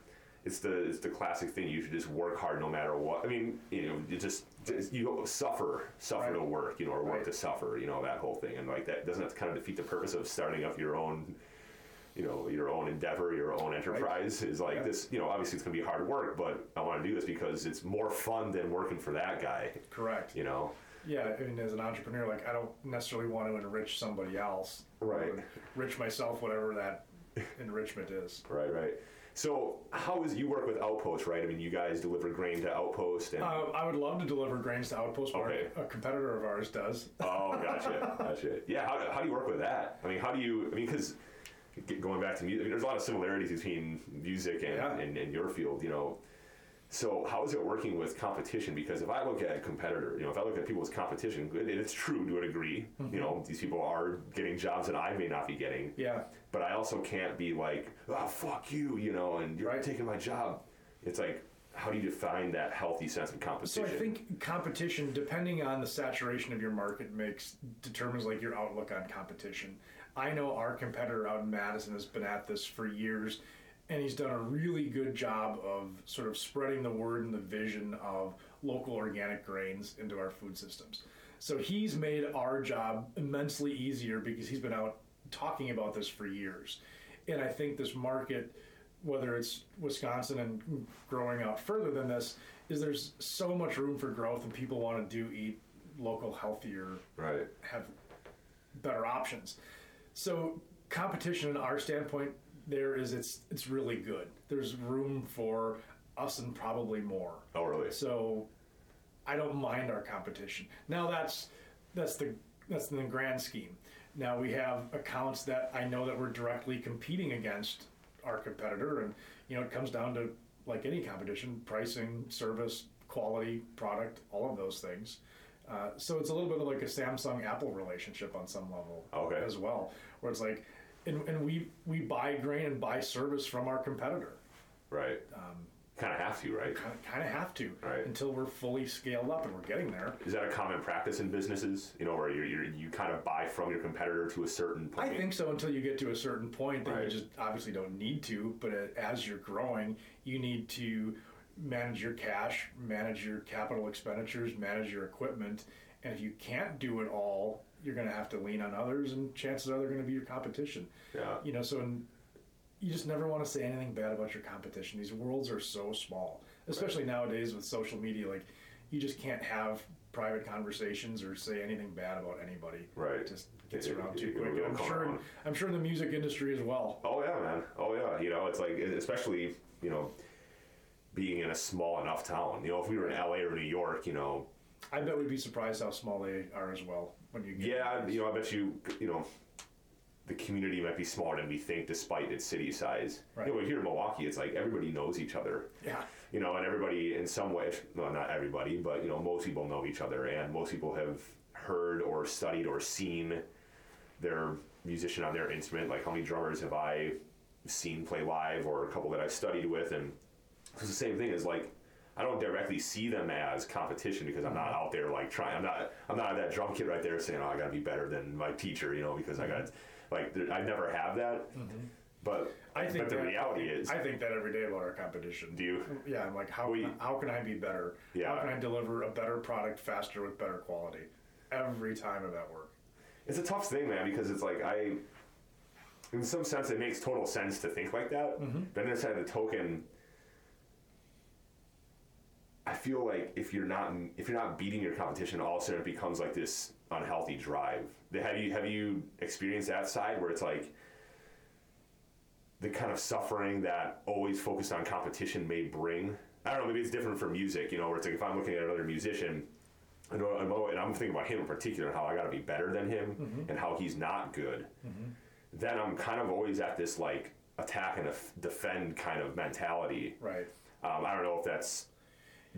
[0.46, 1.68] it's the it's the classic thing.
[1.68, 3.24] You should just work hard no matter what.
[3.24, 7.04] I mean you know you just, just you suffer suffer to work you know or
[7.04, 7.24] work Right.
[7.26, 9.76] to suffer you know that whole thing and like that doesn't that kind of defeat
[9.76, 11.34] the purpose of starting up your own
[12.14, 14.82] you know your own endeavor your own enterprise is like Yeah.
[14.84, 17.14] this you know obviously it's going to be hard work but i want to do
[17.14, 20.36] this because it's more fun than working for that guy Correct.
[20.36, 20.70] you know
[21.06, 24.84] Yeah, I mean, as an entrepreneur, like I don't necessarily want to enrich somebody else.
[25.00, 25.32] Right.
[25.76, 27.04] Enrich myself, whatever that
[27.60, 28.42] enrichment is.
[28.48, 28.94] right right
[29.36, 32.72] so how is you work with outpost right i mean you guys deliver grain to
[32.72, 35.66] outpost and Uh, I would love to deliver grains to Outpost, but Okay.
[35.76, 37.08] a competitor of ours does.
[37.20, 40.40] oh gotcha gotcha yeah how, how do you work with that i mean how do
[40.40, 41.16] you i mean because
[42.00, 44.96] going back to music I mean, there's a lot of similarities between music and, Yeah.
[44.98, 46.18] and, and your field you know
[46.90, 50.22] so how is it working with competition because if i look at a competitor you
[50.24, 53.12] know if i look at people's competition and it's true to a degree mm-hmm.
[53.12, 56.22] you know these people are getting jobs that i may not be getting Yeah.
[56.52, 59.82] but I also can't be like, oh, fuck you, you know, and you're Right.
[59.82, 60.62] taking my job.
[61.02, 61.42] It's like,
[61.74, 63.88] how do you define that healthy sense of competition?
[63.88, 63.92] So?
[63.92, 68.92] I think competition, depending on the saturation of your market mix, determines like your outlook
[68.92, 69.76] on competition.
[70.16, 73.40] I know our competitor out in Madison has been at this for years,
[73.88, 77.38] and he's done a really good job of sort of spreading the word and the
[77.38, 81.02] vision of local organic grains into our food systems.
[81.40, 84.96] So he's made our job immensely easier because he's been out
[85.30, 86.78] talking about this for years.
[87.28, 88.54] And I think this market,
[89.02, 92.36] whether it's Wisconsin and growing out further than this,
[92.68, 95.60] is there's so much room for growth and people want to do eat
[95.98, 97.46] local, healthier, right.
[97.60, 97.84] have
[98.82, 99.56] better options.
[100.14, 102.30] So competition in our standpoint
[102.66, 104.28] there is it's it's really good.
[104.48, 105.78] There's room for
[106.16, 107.34] us and probably more.
[107.54, 107.90] Oh, really?
[107.90, 108.46] So
[109.26, 110.66] I don't mind our competition.
[110.88, 111.48] Now that's
[111.94, 112.34] that's the
[112.68, 113.76] that's in the grand scheme.
[114.16, 117.84] Now we have accounts that I know that we're directly competing against
[118.24, 119.14] our competitor, and
[119.48, 120.30] you know it comes down to
[120.66, 125.18] like any competition: pricing, service, quality, product, all of those things.
[125.70, 129.04] Uh, so it's a little bit of like a Samsung Apple relationship on some level
[129.14, 129.42] Okay.
[129.44, 130.64] as well, where it's like,
[131.06, 134.34] and, and we we buy grain and buy service from our competitor
[134.90, 135.20] Right.
[135.96, 136.74] kind of have to, right?
[136.74, 138.04] kind of have to Right.
[138.06, 140.12] until we're fully scaled up and we're getting there.
[140.26, 141.92] Is that a common practice in businesses?
[141.98, 145.08] You know, where you're, you kind of buy from your competitor to a certain point.
[145.10, 147.04] I think so until you get to a certain point that Right.
[147.04, 151.14] you just obviously don't need to, but uh, as you're growing, you need to
[151.56, 155.64] manage your cash, manage your capital expenditures, manage your equipment,
[156.02, 159.12] and if you can't do it all, you're going to have to lean on others,
[159.12, 160.86] and chances are they're going to be your competition.
[161.14, 161.36] Yeah.
[161.44, 162.04] You know, so in,
[162.80, 164.98] you just never want to say anything bad about your competition.
[164.98, 168.28] These worlds are so small, especially nowadays with social media.
[168.28, 168.46] Like,
[168.90, 172.86] you just can't have private conversations or say anything bad about anybody.
[172.94, 173.16] Right.
[173.20, 174.64] It just gets It- around it- too it quick.
[174.66, 174.96] I'm sure.
[175.04, 175.18] around.
[175.44, 177.00] I'm sure in the music industry as well.
[177.04, 177.62] Oh yeah, man.
[177.78, 178.20] Oh yeah.
[178.20, 180.12] You know, it's like especially you know
[181.14, 182.62] being in a small enough town.
[182.62, 184.46] You know, if we were in LA or New York, you know,
[184.92, 187.66] I bet we'd be surprised how small they are as well when you get.
[187.66, 189.26] yeah, you know, I bet you you know
[190.26, 193.22] the community might be smaller than we think, despite its city size.
[193.34, 193.46] Right.
[193.46, 195.66] You know, here in Milwaukee, it's like everybody knows each other.
[195.84, 196.02] Yeah.
[196.32, 199.68] You know, and everybody in some way, well, not everybody, but you know, most people
[199.68, 201.20] know each other, and most people have
[201.52, 203.38] heard or studied or seen
[204.20, 205.90] their musician on their instrument.
[205.90, 207.12] Like, how many drummers have I
[207.66, 210.10] seen play live, or a couple that I've studied with, and
[210.76, 211.70] it's the same thing as like.
[212.16, 215.56] I don't directly see them as competition because I'm not out there like trying.
[215.56, 215.90] I'm not.
[216.08, 218.36] I'm not that drum kid right there saying, "Oh, I got to be better than
[218.36, 219.70] my teacher," you know, because I got
[220.12, 221.46] like there- I never have that.
[222.22, 222.48] But Mm-hmm.
[222.78, 225.56] I think but the that- reality is, I think that every day about our competition.
[225.56, 225.84] do you?
[226.06, 227.94] Yeah, I'm like, how, We- can, I, how can I be better?
[228.14, 228.28] Yeah.
[228.34, 231.00] How can I deliver a better product faster with better quality?
[231.52, 232.70] Every time of that work.
[233.26, 234.92] It's a tough thing, man, because it's like I,
[236.12, 238.40] in some sense, it makes total sense to think like that.
[238.40, 238.60] Mm-hmm.
[238.72, 240.03] But on the other side of the token, I
[242.84, 245.80] feel like if you're not if you're not beating your competition, all of a sudden
[245.80, 247.86] it becomes like this unhealthy drive.
[248.12, 250.72] Have you have you experienced that side where it's like
[252.60, 256.16] the kind of suffering that always focused on competition may bring?
[256.44, 256.66] I don't know.
[256.66, 257.72] Maybe it's different for music.
[257.72, 259.44] You know, where it's like if I'm looking at another musician.
[260.12, 262.30] I know, I'm and I'm thinking about him in particular, and how I got to
[262.30, 263.16] be better than him,
[263.48, 264.66] and how he's not good.
[265.54, 270.16] Then I'm kind of always at this like attack and def- defend kind of mentality.
[270.20, 270.46] Right.
[270.82, 271.86] Um, I don't know if that's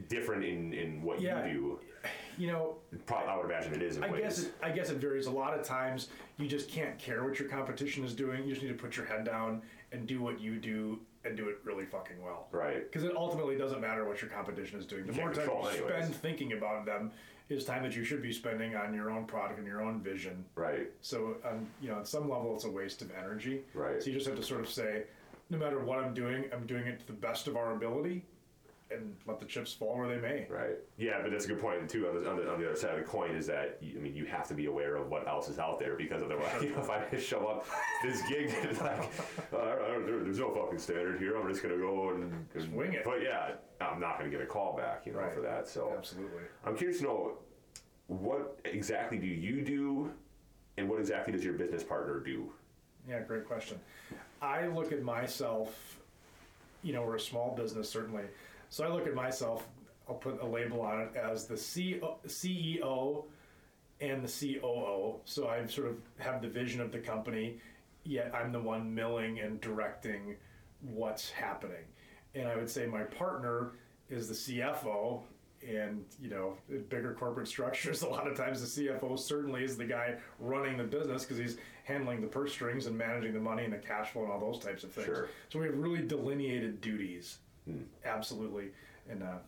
[0.08, 1.46] different in, in what Yeah.
[1.46, 2.10] you do.
[2.38, 4.22] You know, Probably, I would imagine it is I ways.
[4.22, 5.26] guess it, I guess it varies.
[5.26, 8.44] A lot of times, you just can't care what your competition is doing.
[8.44, 11.48] You just need to put your head down and do what you do and do
[11.48, 12.46] it really fucking well.
[12.52, 12.84] Right.
[12.90, 15.06] Because it ultimately doesn't matter what your competition is doing.
[15.06, 15.78] The You more time you anyways.
[16.04, 17.10] spend thinking about them
[17.48, 20.44] is time that you should be spending on your own product and your own vision.
[20.56, 20.88] right.
[21.00, 23.62] So, um, you know, at some level, it's a waste of energy.
[23.72, 24.02] Right.
[24.02, 25.04] So you just have to sort of say,
[25.48, 28.24] no matter what I'm doing, I'm doing it to the best of our ability,
[28.90, 30.46] and let the chips fall where they may.
[30.48, 30.76] Right.
[30.96, 32.08] Yeah, but that's a good point too.
[32.08, 34.00] On the, on the, on the other side of the coin is that you- I
[34.00, 36.70] mean you have to be aware of what else is out there because otherwise, you
[36.70, 37.66] know, if I just show up
[38.04, 38.48] this gig
[38.80, 39.00] like,
[39.52, 41.36] I don't- there- there's no fucking standard here.
[41.36, 43.04] I'm just gonna go and, and wing it.
[43.04, 45.32] But yeah, I'm not gonna get a call back, you know, Right.
[45.34, 45.66] for that.
[45.68, 46.42] So Absolutely.
[46.64, 47.38] I'm curious to know
[48.06, 50.12] what exactly do you do,
[50.76, 52.52] and what exactly does your business partner do?
[53.08, 53.80] Yeah, great question.
[54.40, 55.98] I look at myself,
[56.84, 58.22] you know, we're a small business, certainly.
[58.76, 59.66] So I look at myself,
[60.06, 63.24] I'll put a label on it as the CEO, CEO
[64.02, 65.20] and the COO.
[65.24, 67.56] So I sort of have the vision of the company,
[68.04, 70.36] yet I'm the one milling and directing
[70.82, 71.84] what's happening.
[72.34, 73.72] And I would say my partner
[74.10, 75.22] is the CFO.
[75.66, 79.78] And you know, in bigger corporate structures, a lot of times the CFO certainly is
[79.78, 83.64] the guy running the business because he's handling the purse strings and managing the money
[83.64, 85.06] and the cash flow and all those types of things.
[85.06, 85.28] Sure.
[85.48, 87.38] So we have really delineated duties,
[88.04, 88.68] absolutely.
[89.08, 89.38] And uh,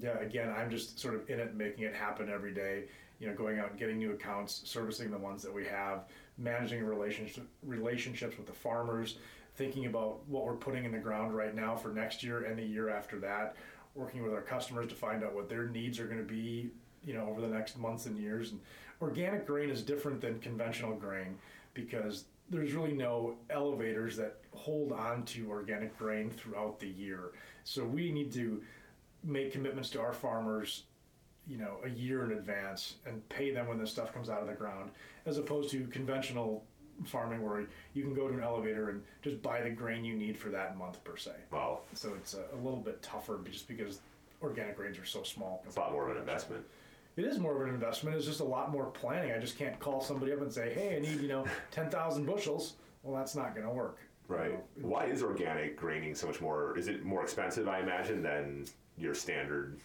[0.00, 2.84] yeah, again, I'm just sort of in it, making it happen every day.
[3.18, 6.04] You know, going out and getting new accounts, servicing the ones that we have,
[6.36, 9.16] managing relationship relationships with the farmers,
[9.54, 12.62] thinking about what we're putting in the ground right now for next year and the
[12.62, 13.56] year after that,
[13.94, 16.70] working with our customers to find out what their needs are going to be.
[17.04, 18.50] You know, over the next months and years.
[18.50, 18.60] And
[19.00, 21.38] organic grain is different than conventional grain
[21.72, 27.32] because there's really no elevators that hold on to organic grain throughout the year.
[27.64, 28.62] So we need to
[29.24, 30.84] make commitments to our farmers,
[31.48, 34.46] you know, a year in advance and pay them when this stuff comes out of
[34.46, 34.90] the ground,
[35.26, 36.64] as opposed to conventional
[37.04, 40.38] farming where you can go to an elevator and just buy the grain you need
[40.38, 41.32] for that month per se.
[41.50, 44.00] Well, So it's a, a little bit tougher just because
[44.40, 45.62] organic grains are so small.
[45.66, 46.64] it's a lot more of an investment.
[47.16, 48.16] It is more of an investment.
[48.16, 49.32] It's just a lot more planning.
[49.32, 52.26] I just can't call somebody up and say, "Hey, I need you know ten thousand
[52.26, 53.98] bushels." Well, that's not going to work.
[54.28, 54.58] Right.
[54.76, 56.76] You know, Why is organic graining so much more?
[56.76, 58.66] Is it more expensive, I imagine, than
[58.98, 59.78] your standard?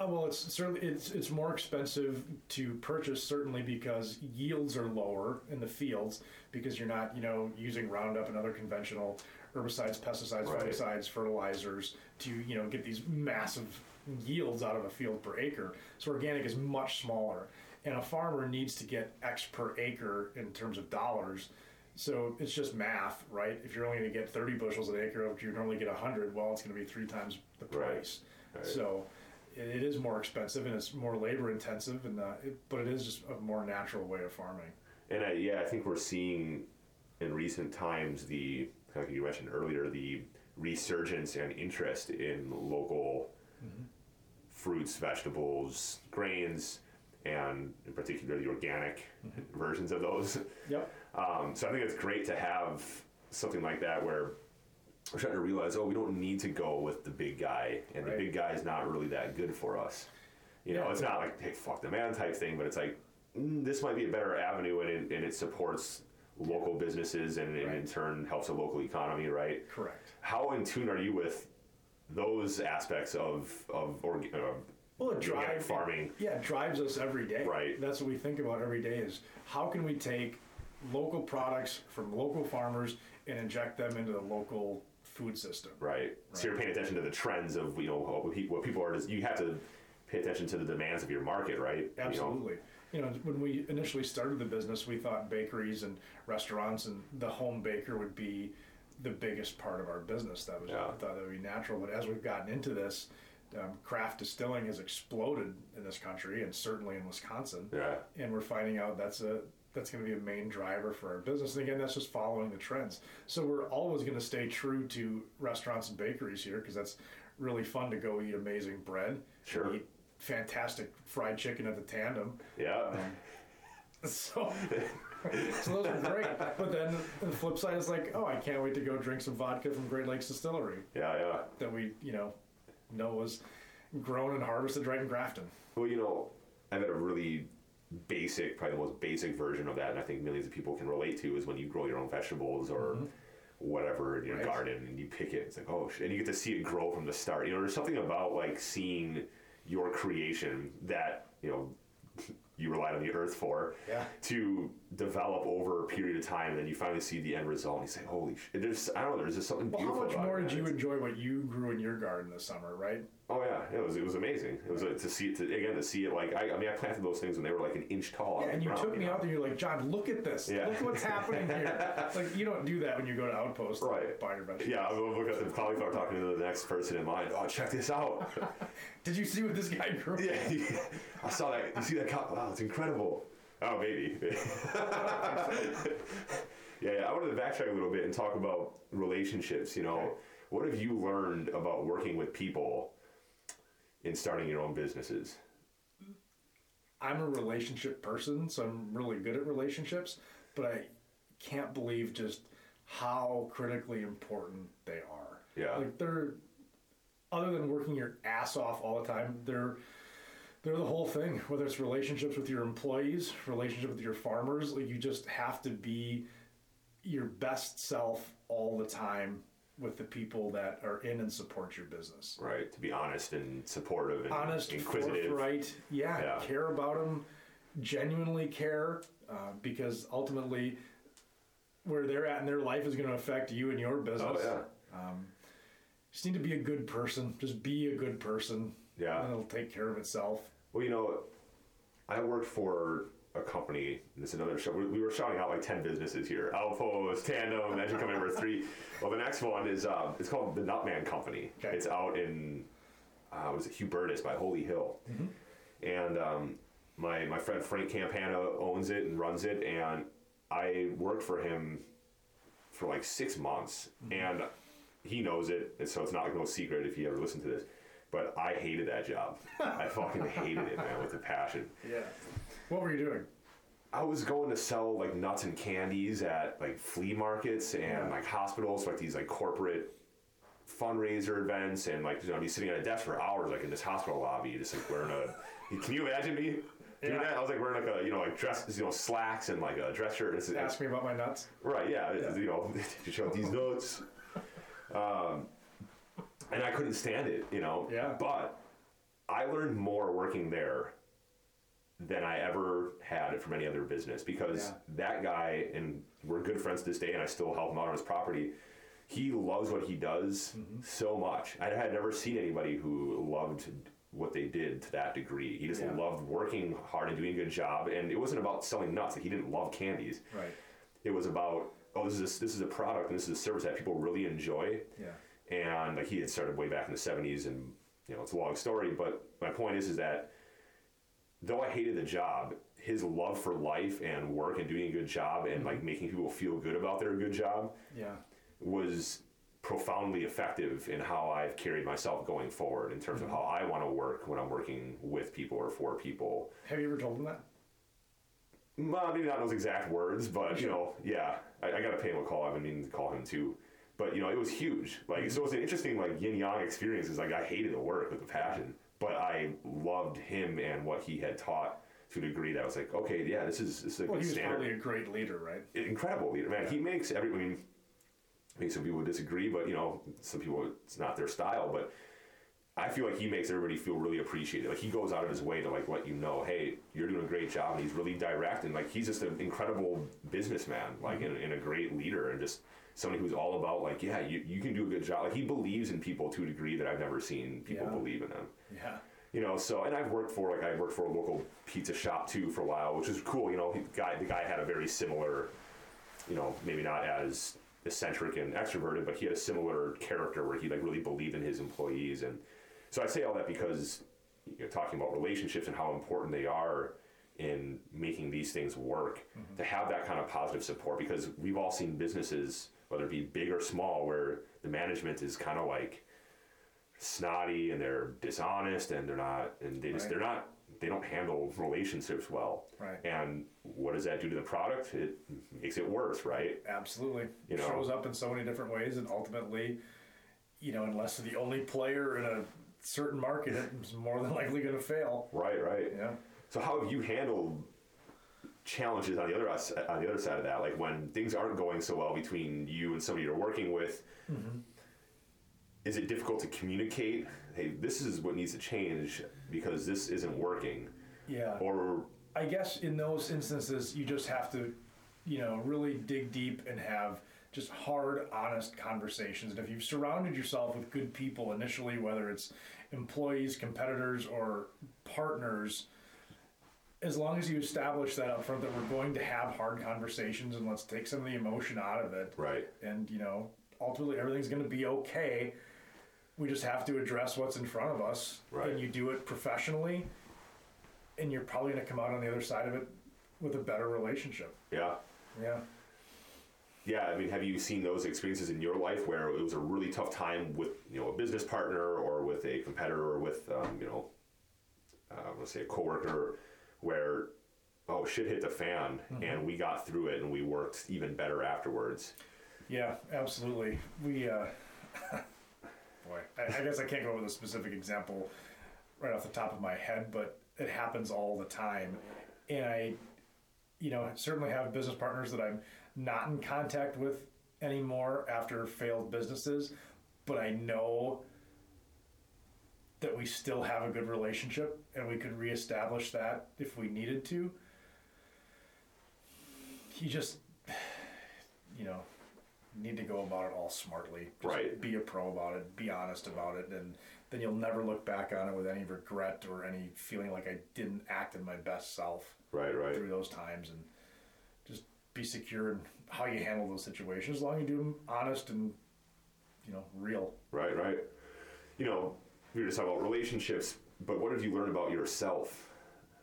[0.00, 5.40] Uh, well, it's certainly it's it's more expensive to purchase certainly because yields are lower
[5.50, 9.18] in the fields because you're not you know using Roundup and other conventional
[9.54, 10.64] herbicides, pesticides, Right.
[10.66, 13.66] fungicides, fertilizers to you know get these massive
[14.24, 15.74] yields out of a field per acre.
[15.98, 17.48] So organic is much smaller,
[17.84, 21.48] and a farmer needs to get X per acre in terms of dollars.
[21.96, 23.60] So it's just math, right?
[23.64, 26.34] If you're only going to get 30 bushels an acre, if you normally get 100,
[26.34, 28.20] well, it's going to be three times the price.
[28.54, 28.66] Right.
[28.66, 29.04] So
[29.54, 33.04] it is more expensive and it's more labor intensive, and uh, it, but it is
[33.04, 34.72] just a more natural way of farming.
[35.10, 36.62] And I, yeah, I think we're seeing
[37.20, 40.22] in recent times the, like you mentioned earlier, the
[40.56, 43.30] resurgence and interest in local
[44.60, 46.80] fruits, vegetables, grains,
[47.24, 49.06] and in particular the organic
[49.54, 50.38] versions of those.
[50.68, 50.92] Yep.
[51.14, 52.82] Um, so I think it's great to have
[53.30, 54.32] something like that where
[55.12, 58.04] we're starting to realize, oh, we don't need to go with the big guy, and
[58.06, 58.16] Right.
[58.18, 60.06] the big guy is not really that good for us.
[60.64, 60.92] You know, Yeah.
[60.92, 62.96] it's not like hey, fuck the man type thing, but it's like
[63.38, 66.02] mm, this might be a better avenue, and it, and it supports
[66.38, 69.68] local businesses, and, and in turn helps the local economy, right?
[69.70, 70.08] Correct.
[70.20, 71.46] How in tune are you with
[72.14, 74.54] those aspects of of org- uh,
[74.98, 76.12] Well, it drives farming?
[76.18, 77.44] Yeah, it drives us every day.
[77.44, 77.80] Right.
[77.80, 80.38] That's what we think about every day: is how can we take
[80.92, 82.96] local products from local farmers
[83.26, 85.72] and inject them into the local food system.
[85.78, 86.16] Right.
[86.32, 88.96] So you're paying attention to the trends of you know what people, what people are.
[88.96, 89.58] You have to
[90.10, 91.78] pay attention to the demands of your market, right?
[91.78, 92.08] You know?
[92.08, 92.54] Absolutely.
[92.92, 95.96] You know, when we initially started the business, we thought bakeries and
[96.26, 98.50] restaurants and the home baker would be
[99.02, 100.44] the biggest part of our business.
[100.44, 100.84] That was Yeah.
[100.84, 101.78] I thought that would be natural.
[101.80, 103.08] But as we've gotten into this,
[103.58, 107.68] um, craft distilling has exploded in this country and certainly in Wisconsin.
[107.72, 107.96] Yeah.
[108.18, 109.40] And we're finding out that's a
[109.72, 111.54] that's going to be a main driver for our business.
[111.54, 113.00] And again, that's just following the trends.
[113.28, 116.96] So we're always going to stay true to restaurants and bakeries here because that's
[117.38, 119.20] really fun to go eat amazing bread.
[119.44, 119.72] Sure.
[119.76, 119.86] Eat
[120.18, 122.38] fantastic fried chicken at the tandem.
[122.58, 122.94] Yeah.
[124.02, 124.50] So,
[125.62, 126.38] so those are great.
[126.38, 129.36] But then the flip side is like, oh, I can't wait to go drink some
[129.36, 131.38] vodka from Great Lakes Distillery Yeah, yeah.
[131.58, 132.32] that we, you know,
[132.92, 133.42] know was
[134.02, 135.44] grown and harvested right in Grafton.
[135.74, 136.28] Well, you know,
[136.72, 137.46] I've had a really
[138.08, 140.88] basic, probably the most basic version of that, and I think millions of people can
[140.88, 143.04] relate to is when you grow your own vegetables or mm-hmm.
[143.58, 144.46] whatever in your Right.
[144.46, 145.44] garden and you pick it.
[145.46, 147.46] It's like, oh, and you get to see it grow from the start.
[147.46, 149.24] You know, there's something about like seeing
[149.66, 152.24] your creation that, you know,
[152.56, 154.04] you relied on the earth for Yeah.
[154.22, 157.78] to develop over a period of time, and then you finally see the end result,
[157.78, 160.16] and you say, "Holy shit!" There's, I don't know, there's just something Well, how much
[160.16, 163.02] more did you enjoy what you grew in your garden this summer, right?
[163.28, 164.58] Oh yeah, it was it was amazing.
[164.66, 166.68] It was uh, to see it to, again to see it like I, I mean
[166.68, 168.42] I planted those things when they were like an inch tall.
[168.44, 169.12] Yeah, and you ground, took me know?
[169.12, 169.30] out there.
[169.30, 170.50] You're like, John, look at this.
[170.52, 170.66] Yeah.
[170.66, 172.08] Look what's happening here.
[172.16, 173.84] like you don't do that when you go to Outpost.
[173.84, 174.18] Right.
[174.18, 174.68] Buy your vegetables.
[174.68, 177.28] Yeah, I was looking at the cauliflower talking to the next person in line.
[177.32, 178.32] Oh, check this out.
[179.04, 180.18] Did you see what this guy grew?
[180.20, 180.80] yeah,
[181.22, 181.72] I saw that.
[181.76, 182.08] You see that?
[182.08, 183.26] cow- Wow, it's incredible.
[183.62, 184.16] Oh, maybe.
[186.80, 189.76] yeah, yeah, I wanted to backtrack a little bit and talk about relationships.
[189.76, 190.10] You know, Okay.
[190.50, 192.92] what have you learned about working with people
[194.04, 195.36] in starting your own businesses?
[197.02, 200.18] I'm a relationship person, so I'm really good at relationships,
[200.54, 200.80] but I
[201.38, 202.40] can't believe just
[202.84, 205.40] how critically important they are.
[205.56, 205.76] Yeah.
[205.78, 206.34] Like they're
[207.32, 209.76] other than working your ass off all the time, they're
[210.62, 211.40] they're the whole thing.
[211.48, 215.70] Whether it's relationships with your employees, relationship with your farmers, like you just have to
[215.70, 216.26] be
[217.02, 219.42] your best self all the time
[219.78, 222.36] with the people that are in and support your business.
[222.38, 225.32] Right, to be honest and supportive and honest, inquisitive.
[225.32, 226.38] right Yeah, Yeah.
[226.46, 227.24] care about them,
[227.80, 230.76] genuinely care, uh, because ultimately,
[231.84, 234.36] where they're at in their life is going to affect you and your business.
[234.38, 234.38] Oh
[234.92, 235.10] yeah.
[236.12, 237.34] Just need to be a good person.
[237.38, 238.74] Just be a good person.
[239.00, 239.22] Yeah.
[239.22, 240.40] and it'll take care of itself.
[240.72, 241.20] Well, you know,
[242.08, 244.00] I worked for a company.
[244.14, 244.72] and This is another show.
[244.72, 248.64] We we were shouting out like ten businesses here: Outpost, Tandem, Engine Company number three.
[249.00, 251.52] Well, the next one is um, it's called the Nutman Company.
[251.58, 251.74] Okay.
[251.74, 252.66] It's out in
[253.32, 254.98] uh, was it Hubertus by Holy Hill,
[255.82, 256.54] and um,
[256.98, 260.04] my my friend Frank Campana owns it and runs it, and
[260.50, 261.78] I worked for him
[262.70, 264.42] for like six months, and
[265.02, 267.48] he knows it, and so it's not like no secret if you ever listen to
[267.48, 267.62] this.
[268.10, 269.38] But I hated that job.
[269.60, 271.66] I fucking hated it, man, with a passion.
[271.88, 272.00] Yeah.
[272.68, 273.22] What were you doing?
[273.92, 278.08] I was going to sell like nuts and candies at like flea markets and Yeah.
[278.08, 279.92] like hospitals, like these like corporate
[280.80, 283.62] fundraiser events, and like you know, I'd be sitting at a desk for hours, like
[283.64, 285.34] in this hospital lobby, just like wearing a.
[285.82, 286.42] Can you imagine me
[287.02, 287.18] doing Yeah.
[287.18, 287.36] that?
[287.36, 289.76] I was like wearing like a you know like dress, you know, slacks and like
[289.78, 290.30] a dress shirt.
[290.34, 291.46] And it's, Ask me about my nuts.
[291.62, 292.72] Right, yeah, it's, you know,
[293.04, 294.02] to show these notes.
[294.94, 295.46] Um,
[296.52, 297.88] and I couldn't stand it, you know.
[297.92, 298.14] Yeah.
[298.18, 298.58] But
[299.28, 300.94] I learned more working there
[302.00, 304.74] than I ever had from any other business because Yeah.
[304.96, 307.86] that guy, and we're good friends to this day, and I still help him out
[307.88, 308.52] on his property.
[309.06, 310.82] He loves what he does Mm-hmm.
[310.82, 311.58] so much.
[311.60, 313.68] I had never seen anybody who loved
[314.12, 315.58] what they did to that degree.
[315.58, 315.92] He just Yeah.
[315.92, 317.88] loved working hard and doing a good job.
[317.88, 319.14] And it wasn't about selling nuts.
[319.16, 320.52] Like he didn't love candies Right.
[321.04, 323.40] it was about oh this is a, this is a product and this is a
[323.40, 325.12] service that people really enjoy Yeah.
[325.50, 327.72] And like he had started way back in the 70s and
[328.08, 330.30] you know it's a long story but my point is is that
[331.42, 335.06] though i hated the job his love for life and work and doing a good
[335.06, 335.86] job and like mm-hmm.
[335.86, 338.14] making people feel good about their good job Yeah.
[338.60, 339.20] was
[339.62, 343.36] profoundly effective in how i've carried myself going forward in terms of mm-hmm.
[343.36, 346.86] how i want to work when i'm working with people or for people Have you
[346.86, 347.40] ever told them that?
[348.78, 352.10] Well, maybe not those exact words, but you know, yeah, I, I got to pay
[352.10, 352.44] him a call.
[352.44, 353.56] I've been meaning to call him too.
[354.00, 354.98] But you know, it was huge.
[355.08, 357.08] Like, so it was an interesting like yin yang experience.
[357.10, 361.02] It's like I hated the work with a passion, but I loved him and what
[361.02, 361.80] he had taught
[362.12, 364.14] to a degree that I was like, okay, yeah, this is this is a Well,
[364.14, 364.54] good he was standard.
[364.56, 365.62] probably a great leader, right?
[365.74, 366.66] Incredible leader, man.
[366.66, 367.30] He makes every.
[367.30, 367.58] I mean,
[368.56, 371.68] I mean, some people would disagree, but you know, some people it's not their style,
[371.70, 371.92] but.
[372.80, 374.68] I feel like he makes everybody feel really appreciated.
[374.68, 377.24] Like he goes out of his way to like let you know, hey, you're doing
[377.24, 377.72] a great job.
[377.76, 381.56] And he's really direct and like he's just an incredible businessman, like and, and a
[381.58, 382.60] great leader, and just
[382.94, 385.24] somebody who's all about like, yeah, you, you can do a good job.
[385.24, 387.92] Like he believes in people to a degree that I've never seen people Yeah.
[387.92, 388.46] believe in them.
[388.74, 388.96] Yeah.
[389.32, 392.28] You know, so and I've worked for like I worked for a local pizza shop
[392.28, 393.50] too for a while, which is cool.
[393.50, 395.50] You know, he, the guy the guy had a very similar,
[396.28, 397.56] you know, maybe not as
[397.86, 401.42] eccentric and extroverted, but he had a similar character where he like really believed in
[401.42, 402.22] his employees.
[402.24, 402.38] And
[402.90, 404.02] so I say all that because
[404.58, 406.94] you're talking about relationships and how important they are
[407.38, 409.20] in making these things work.
[409.38, 409.56] Mm-hmm.
[409.56, 413.22] To have that kind of positive support because we've all seen businesses, whether it be
[413.22, 416.04] big or small, where the management is kind of like
[416.98, 420.10] snotty and they're dishonest and they're not and they just Right.
[420.10, 420.48] they're not
[420.80, 422.64] they don't handle relationships well.
[422.78, 422.98] Right.
[423.04, 424.94] And what does that do to the product?
[424.94, 425.18] It
[425.60, 426.58] makes it worse, right?
[426.66, 427.26] Absolutely.
[427.48, 427.68] You know.
[427.68, 429.78] Shows up in so many different ways, and ultimately,
[430.60, 432.44] you know, unless the only player in a
[432.80, 435.28] certain market, it's more than likely going to fail.
[435.32, 435.92] Right, right.
[435.96, 436.10] Yeah.
[436.48, 437.62] So how have you handled
[438.64, 440.60] challenges on the other on the other side of that?
[440.60, 444.58] Like when things aren't going so well between you and somebody you're working with, mm-hmm.
[445.84, 447.26] is it difficult to communicate?
[447.54, 450.88] Hey, this is what needs to change because this isn't working.
[451.28, 451.56] Yeah.
[451.60, 454.72] Or I guess in those instances, you just have to,
[455.24, 457.20] you know, really dig deep and have
[457.52, 459.52] just hard, honest conversations.
[459.52, 462.52] And if you've surrounded yourself with good people initially, whether it's
[462.92, 464.68] employees, competitors, or
[465.04, 465.86] partners,
[467.02, 470.54] as long as you establish that up front that we're going to have hard conversations
[470.54, 472.32] and let's take some of the emotion out of it.
[472.36, 473.48] right, And, you know,
[473.80, 475.54] ultimately everything's going to be okay.
[476.36, 478.40] We just have to address what's in front of us.
[478.50, 478.70] Right.
[478.70, 480.06] And you do it professionally,
[481.18, 482.86] and you're probably going to come out on the other side of it
[483.40, 484.54] with a better relationship.
[484.70, 484.94] yeah.
[485.40, 485.60] Yeah.
[486.86, 489.58] Yeah, I mean, have you seen those experiences in your life where it was a
[489.58, 493.50] really tough time with, you know, a business partner or with a competitor or with,
[493.52, 494.06] um, you know,
[495.10, 496.38] uh, let's say a coworker,
[496.80, 497.26] where,
[497.88, 501.42] oh, shit hit the fan, and we got through it and we worked even better
[501.42, 502.14] afterwards.
[502.68, 503.78] Yeah, absolutely.
[504.02, 504.46] We, uh,
[506.08, 508.30] boy, I, I guess I can't go with a specific example
[509.00, 511.96] right off the top of my head, but it happens all the time.
[512.48, 512.92] And I,
[513.80, 515.60] you know, certainly have business partners that I'm
[516.04, 517.22] not in contact with
[517.62, 519.72] anymore after failed businesses,
[520.26, 521.20] but I know
[523.00, 527.24] that we still have a good relationship and we could reestablish that if we needed
[527.26, 527.50] to.
[529.98, 530.38] You just,
[531.76, 532.00] you know,
[532.74, 534.28] need to go about it all smartly.
[534.40, 534.80] Just Right.
[534.80, 535.76] Be a pro about it.
[535.76, 536.94] Be honest about it, and
[537.30, 540.58] then you'll never look back on it with any regret or any feeling like I
[540.74, 542.94] didn't act in my best self Right, right.
[542.94, 543.78] through those times, and
[545.14, 547.38] be secure in how you handle those situations.
[547.38, 548.72] As long as you do them honest and
[549.66, 550.32] you know real.
[550.52, 550.98] Right, right.
[551.78, 552.14] You know,
[552.54, 555.68] we were just talking about relationships, but what have you learned about yourself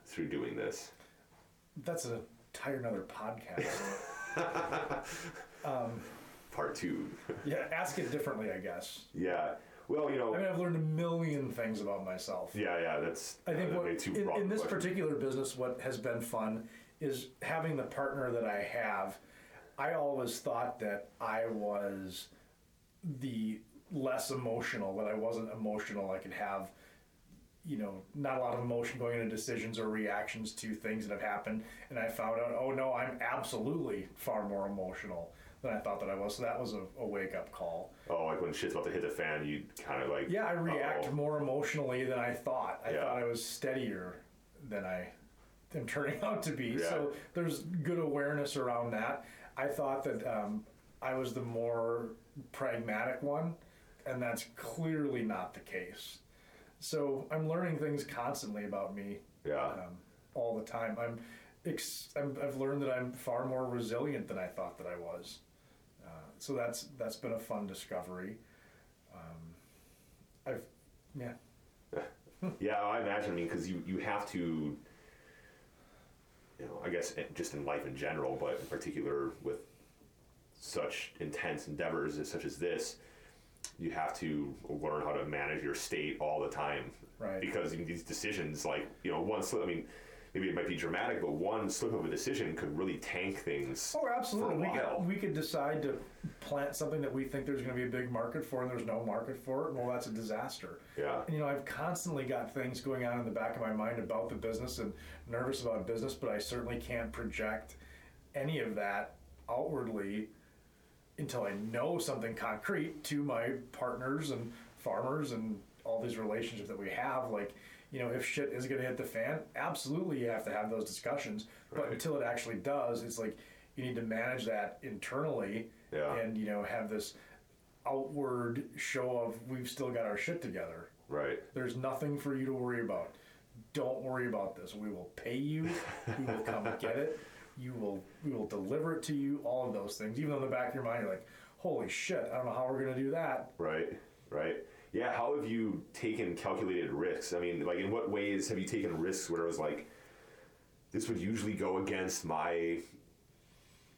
[0.06, 0.92] through doing this?
[1.84, 2.20] That's an
[2.54, 3.66] entire another podcast.
[6.52, 7.08] Part two.
[7.46, 9.02] yeah, ask it differently, I guess.
[9.14, 9.54] yeah.
[9.88, 12.52] Well, you know, I mean, I've learned a million things about myself.
[12.54, 13.38] yeah, yeah, that's.
[13.48, 16.68] I think uh, what, too in, in this particular business, what has been fun
[17.00, 19.18] is having the partner that I have.
[19.78, 22.28] I always thought that I was
[23.22, 23.60] the
[23.92, 26.12] less emotional, that I wasn't emotional.
[26.12, 26.72] I could have,
[27.66, 31.14] you know, not a lot of emotion going into decisions or reactions to things that
[31.14, 31.64] have happened.
[31.90, 35.32] And I found out, oh no, I'm absolutely far more emotional
[35.62, 36.36] than I thought that I was.
[36.36, 37.94] So that was a, a wake up call.
[38.10, 40.28] Oh, like when shit's about to hit the fan, you kind of like.
[40.30, 41.12] Yeah, I react uh-oh.
[41.12, 42.82] more emotionally than I thought.
[42.86, 43.02] I Yeah.
[43.02, 44.16] thought I was steadier
[44.70, 45.10] than I
[45.76, 46.78] am turning out to be.
[46.80, 46.90] Yeah.
[46.90, 49.26] So there's good awareness around that.
[49.56, 50.64] I thought that um,
[51.02, 52.10] I was the more
[52.52, 53.56] pragmatic one,
[54.06, 56.20] and that's clearly not the case.
[56.80, 59.66] So I'm learning things constantly about me Yeah.
[59.66, 59.98] um,
[60.36, 60.96] all the time.
[61.02, 61.20] I'm,
[61.66, 65.40] ex- I'm I've learned that I'm far more resilient than I thought that I was.
[66.06, 68.38] Uh, so that's that's been a fun discovery.
[69.14, 69.56] Um,
[70.46, 70.62] I've
[71.20, 71.34] yeah
[72.60, 73.32] Yeah, I imagine.
[73.32, 74.78] I mean, because you you have to,
[76.60, 79.60] you know, I guess just in life in general, but in particular with
[80.60, 82.98] such intense endeavors as such as this,
[83.80, 86.92] you have to learn how to manage your state all the time.
[87.20, 87.42] Right.
[87.42, 89.54] Because these decisions, like you know, once.
[89.54, 89.86] I mean,
[90.34, 93.96] maybe it might be dramatic, but one slip of a decision could really tank things.
[93.98, 94.58] Oh, absolutely.
[94.58, 95.98] We could, we could decide to
[96.42, 98.86] plant something that we think there's going to be a big market for, and there's
[98.86, 99.74] no market for it.
[99.74, 100.80] Well, that's a disaster.
[100.98, 101.22] Yeah.
[101.26, 104.00] And, you know, I've constantly got things going on in the back of my mind
[104.00, 104.94] about the business and
[105.30, 107.76] nervous about business, but I certainly can't project
[108.36, 109.16] any of that
[109.50, 110.28] outwardly
[111.18, 116.78] until I know something concrete to my partners and farmers and all these relationships that
[116.78, 117.32] we have.
[117.32, 117.56] Like,
[117.92, 120.70] you know, if shit is going to hit the fan, absolutely you have to have
[120.70, 121.46] those discussions.
[121.74, 123.38] But until it actually does, it's like
[123.76, 126.16] you need to manage that internally Yeah.
[126.18, 127.14] and, you know, have this
[127.86, 130.90] outward show of we've still got our shit together.
[131.08, 131.40] Right.
[131.54, 133.16] There's nothing for you to worry about.
[133.74, 134.76] Don't worry about this.
[134.76, 135.70] We will pay you.
[136.20, 137.20] We will come get it.
[137.58, 139.40] You will we will deliver it to you.
[139.44, 140.20] All of those things.
[140.20, 141.26] Even though in the back of your mind you're like,
[141.58, 143.52] holy shit, I don't know how we're gonna do that.
[143.58, 143.98] Right,
[144.30, 144.58] right.
[144.94, 147.34] Yeah, how have you taken calculated risks?
[147.34, 149.90] I mean, like, in what ways have you taken risks where it was like,
[150.92, 152.80] this would usually go against my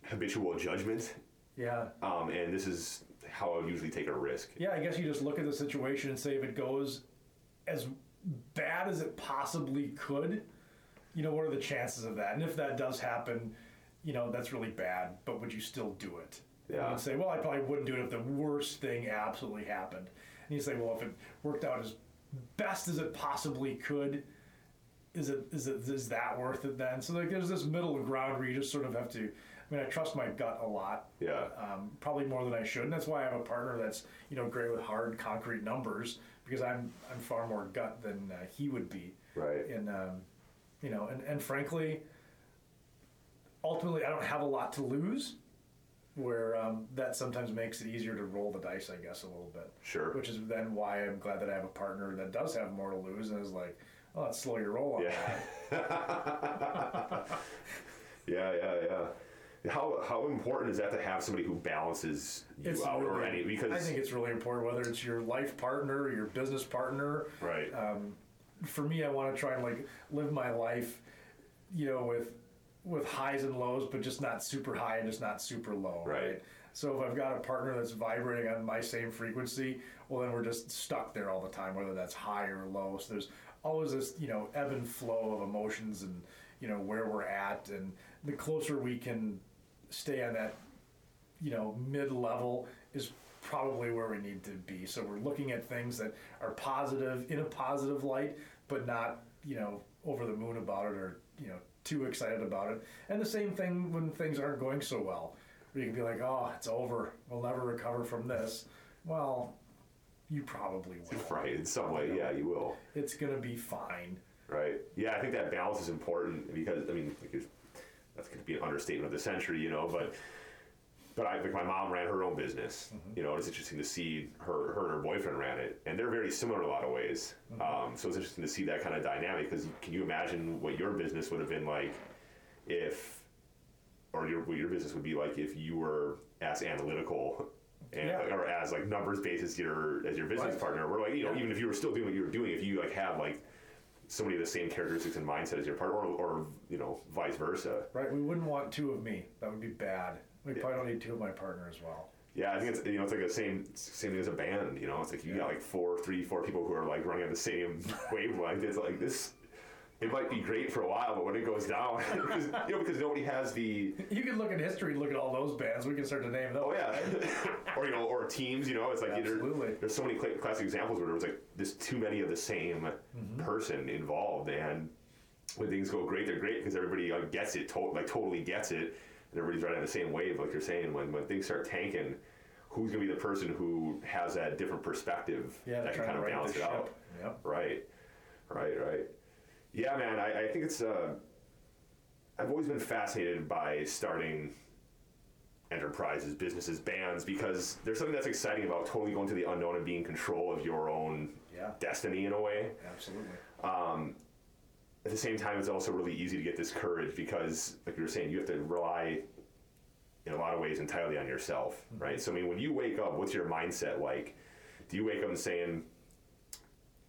[0.03, 1.13] habitual judgment,
[1.55, 1.89] Yeah.
[2.01, 4.49] um, and this is how I would usually take a risk.
[4.57, 7.01] Yeah, I guess you just look at the situation and say if it goes
[7.67, 7.87] as
[8.55, 10.41] bad as it possibly could,
[11.13, 12.33] you know, what are the chances of that?
[12.33, 13.53] And if that does happen,
[14.03, 16.41] you know, that's really bad, but would you still do it?
[16.69, 16.89] Yeah.
[16.91, 20.07] you'd say, well, I probably wouldn't do it if the worst thing absolutely happened.
[20.49, 21.11] And you say, well, if it
[21.43, 21.95] worked out as
[22.57, 24.23] best as it possibly could,
[25.13, 27.01] is it is it is that worth it then?
[27.01, 29.19] So like, there's this middle ground where you just sort of have to.
[29.71, 31.43] I mean, I trust my gut a lot Yeah.
[31.57, 32.85] um, probably more than I should.
[32.85, 36.17] And that's why I have a partner that's you know great with hard concrete numbers
[36.45, 39.13] because I'm I'm far more gut than uh, he would be.
[39.35, 39.67] Right.
[39.69, 40.21] And um,
[40.81, 42.01] you know, and and frankly,
[43.63, 45.35] ultimately, I don't have a lot to lose.
[46.19, 49.49] Where um, that sometimes makes it easier to roll the dice, I guess, a little
[49.53, 49.71] bit.
[49.81, 50.11] Sure.
[50.13, 52.91] Which is then why I'm glad that I have a partner that does have more
[52.91, 53.77] to lose and is like,
[54.15, 55.39] oh, let's slow your roll on Yeah.
[55.71, 57.27] that.
[58.27, 58.73] Yeah, yeah,
[59.65, 59.71] yeah.
[59.71, 63.39] How how important is that to have somebody who balances you It's out or really-
[63.39, 66.63] any because I think it's really important whether it's your life partner or your business
[66.63, 67.25] partner.
[67.41, 67.73] right.
[67.73, 68.13] um,
[68.65, 71.01] for me, I want to try and like live my life,
[71.75, 72.31] you know, with
[72.89, 76.03] with highs and lows, but just not super high and just not super low.
[76.05, 76.41] Right.
[76.73, 80.43] So if I've got a partner that's vibrating on my same frequency, well, then we're
[80.43, 82.97] just stuck there all the time, whether that's high or low.
[83.01, 83.29] So there's
[83.63, 86.21] always this, you know, ebb and flow of emotions and
[86.61, 87.93] you know where we're at, and
[88.25, 89.39] the closer we can
[89.89, 90.55] stay on that
[91.41, 93.11] you know, mid level is
[93.41, 94.85] probably where we need to be.
[94.85, 98.37] So we're looking at things that are positive in a positive light,
[98.67, 101.55] but not, you know, over the moon about it or, you know,
[101.89, 102.83] too excited about it.
[103.09, 105.33] And the same thing when things aren't going so well,
[105.73, 107.13] where you can be like, oh, it's over.
[107.29, 108.65] We'll never recover from this.
[109.05, 109.53] Well,
[110.29, 111.35] you probably will.
[111.35, 111.55] right.
[111.55, 112.77] In some way, yeah, you will.
[112.93, 114.17] It's going to be fine.
[114.47, 114.75] Right.
[114.95, 117.15] Yeah, I think that balance is important because I mean,
[118.15, 119.87] that's going to be an understatement of the century, you know.
[119.91, 120.13] But
[121.19, 122.93] but I like my mom ran her own business.
[123.15, 126.09] You know, it's interesting to see her her and her boyfriend ran it, and they're
[126.09, 127.35] very similar in a lot of ways.
[127.59, 130.79] Um, so it's interesting to see that kind of dynamic because can you imagine what
[130.79, 131.93] your business would have been like
[132.67, 133.19] if,
[134.13, 137.49] or your what your business would be like if you were as analytical.
[137.91, 138.35] And, Yeah.
[138.35, 140.61] or as like numbers based as your as your business Right.
[140.61, 141.39] partner, we're like you know Yeah.
[141.39, 143.41] even if you were still doing what you were doing, if you like have like
[144.07, 147.01] so many of the same characteristics and mindset as your partner, or, or you know,
[147.11, 147.83] vice versa.
[147.93, 148.11] Right?
[148.11, 149.25] We wouldn't want two of me.
[149.39, 150.19] That would be bad.
[150.49, 150.61] We Yeah.
[150.61, 152.09] probably don't need two of my partner as well.
[152.35, 154.79] Yeah, I think it's you know it's like the same same thing as a band.
[154.79, 157.23] You know, it's like you got like four, three, four people who are like running
[157.23, 157.79] on the same
[158.11, 158.63] wavelength.
[158.63, 159.33] It's like this.
[160.01, 162.79] It might be great for a while, but when it goes down, because you know,
[162.79, 165.85] because nobody has the You can look at history and look at all those bands.
[165.85, 166.63] We can start to name those.
[166.67, 166.97] oh yeah,
[167.77, 168.69] or you know, or teams.
[168.69, 169.73] You know, it's like Absolutely.
[169.79, 172.37] there's so many cla- classic examples where there was like there's too many of the
[172.37, 172.87] same
[173.17, 173.43] Mm-hmm.
[173.43, 174.87] person involved, and
[175.57, 178.71] when things go great, they're great because everybody like, gets it, to- like totally gets
[178.71, 178.95] it,
[179.31, 180.39] and everybody's riding the same wave.
[180.39, 182.15] Like you're saying, when when things start tanking,
[182.69, 186.25] who's gonna be the person who has that different perspective Yeah, that can kind of
[186.25, 186.89] balance it out?
[187.21, 187.39] Yep.
[187.43, 187.83] Right,
[188.49, 189.05] right, right.
[189.73, 190.81] Yeah, man, I, I think it's.
[190.81, 191.13] Uh,
[192.39, 194.53] I've always been fascinated by starting
[195.71, 199.85] enterprises, businesses, bands, because there's something that's exciting about totally going to the unknown and
[199.85, 201.71] being in control of your own Yeah.
[201.79, 202.71] destiny in a way.
[202.91, 203.27] Absolutely.
[205.05, 208.09] At the same time, it's also really easy to get discouraged because, like you were
[208.09, 209.21] saying, you have to rely
[210.25, 212.03] in a lot of ways entirely on yourself, mm-hmm.
[212.03, 212.21] right?
[212.21, 214.35] So, I mean, when you wake up, what's your mindset like?
[214.89, 215.83] Do you wake up and saying,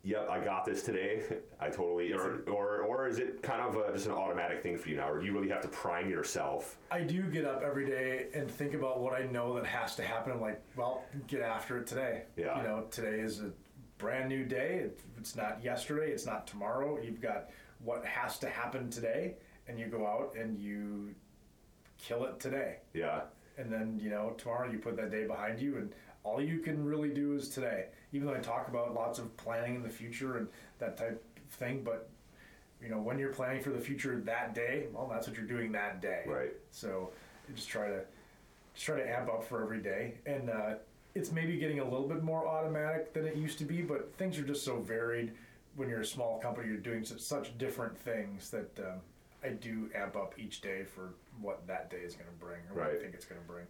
[0.05, 1.23] "Yep, I got this today.
[1.61, 4.89] I totally," or or or is it kind of a, just an automatic thing for
[4.89, 6.77] you now, or do you really have to prime yourself?
[6.91, 10.03] I do get up every day and think about what I know that has to
[10.03, 10.33] happen.
[10.33, 12.25] I'm like, well, get after it today.
[12.37, 12.57] Yeah.
[12.59, 13.51] You know, today is a
[13.97, 14.87] brand new day.
[15.19, 16.11] It's not yesterday.
[16.11, 16.99] It's not tomorrow.
[17.03, 17.51] You've got
[17.85, 19.35] what has to happen today,
[19.69, 21.15] and you go out and you
[21.99, 22.79] kill it today.
[22.95, 23.23] Yeah,
[23.59, 26.85] and then you know tomorrow you put that day behind you and all you can
[26.85, 27.87] really do is today.
[28.13, 31.55] Even though i talk about lots of planning in the future and that type of
[31.55, 32.09] thing but
[32.83, 35.73] you know when you're planning for the future that day well that's what you're doing
[35.73, 36.25] that day.
[36.27, 36.53] Right.
[36.71, 37.11] so
[37.55, 38.01] just try to
[38.75, 40.15] just try to amp up for every day.
[40.27, 40.75] And uh,
[41.15, 44.39] it's maybe getting a little bit more automatic than it used to be but things
[44.39, 45.33] are just so varied
[45.77, 49.01] when you're a small company you're doing such, such different things that um,
[49.45, 52.75] i do amp up each day for what that day is going to bring or
[52.77, 53.01] what i Right.
[53.01, 53.65] think it's going to bring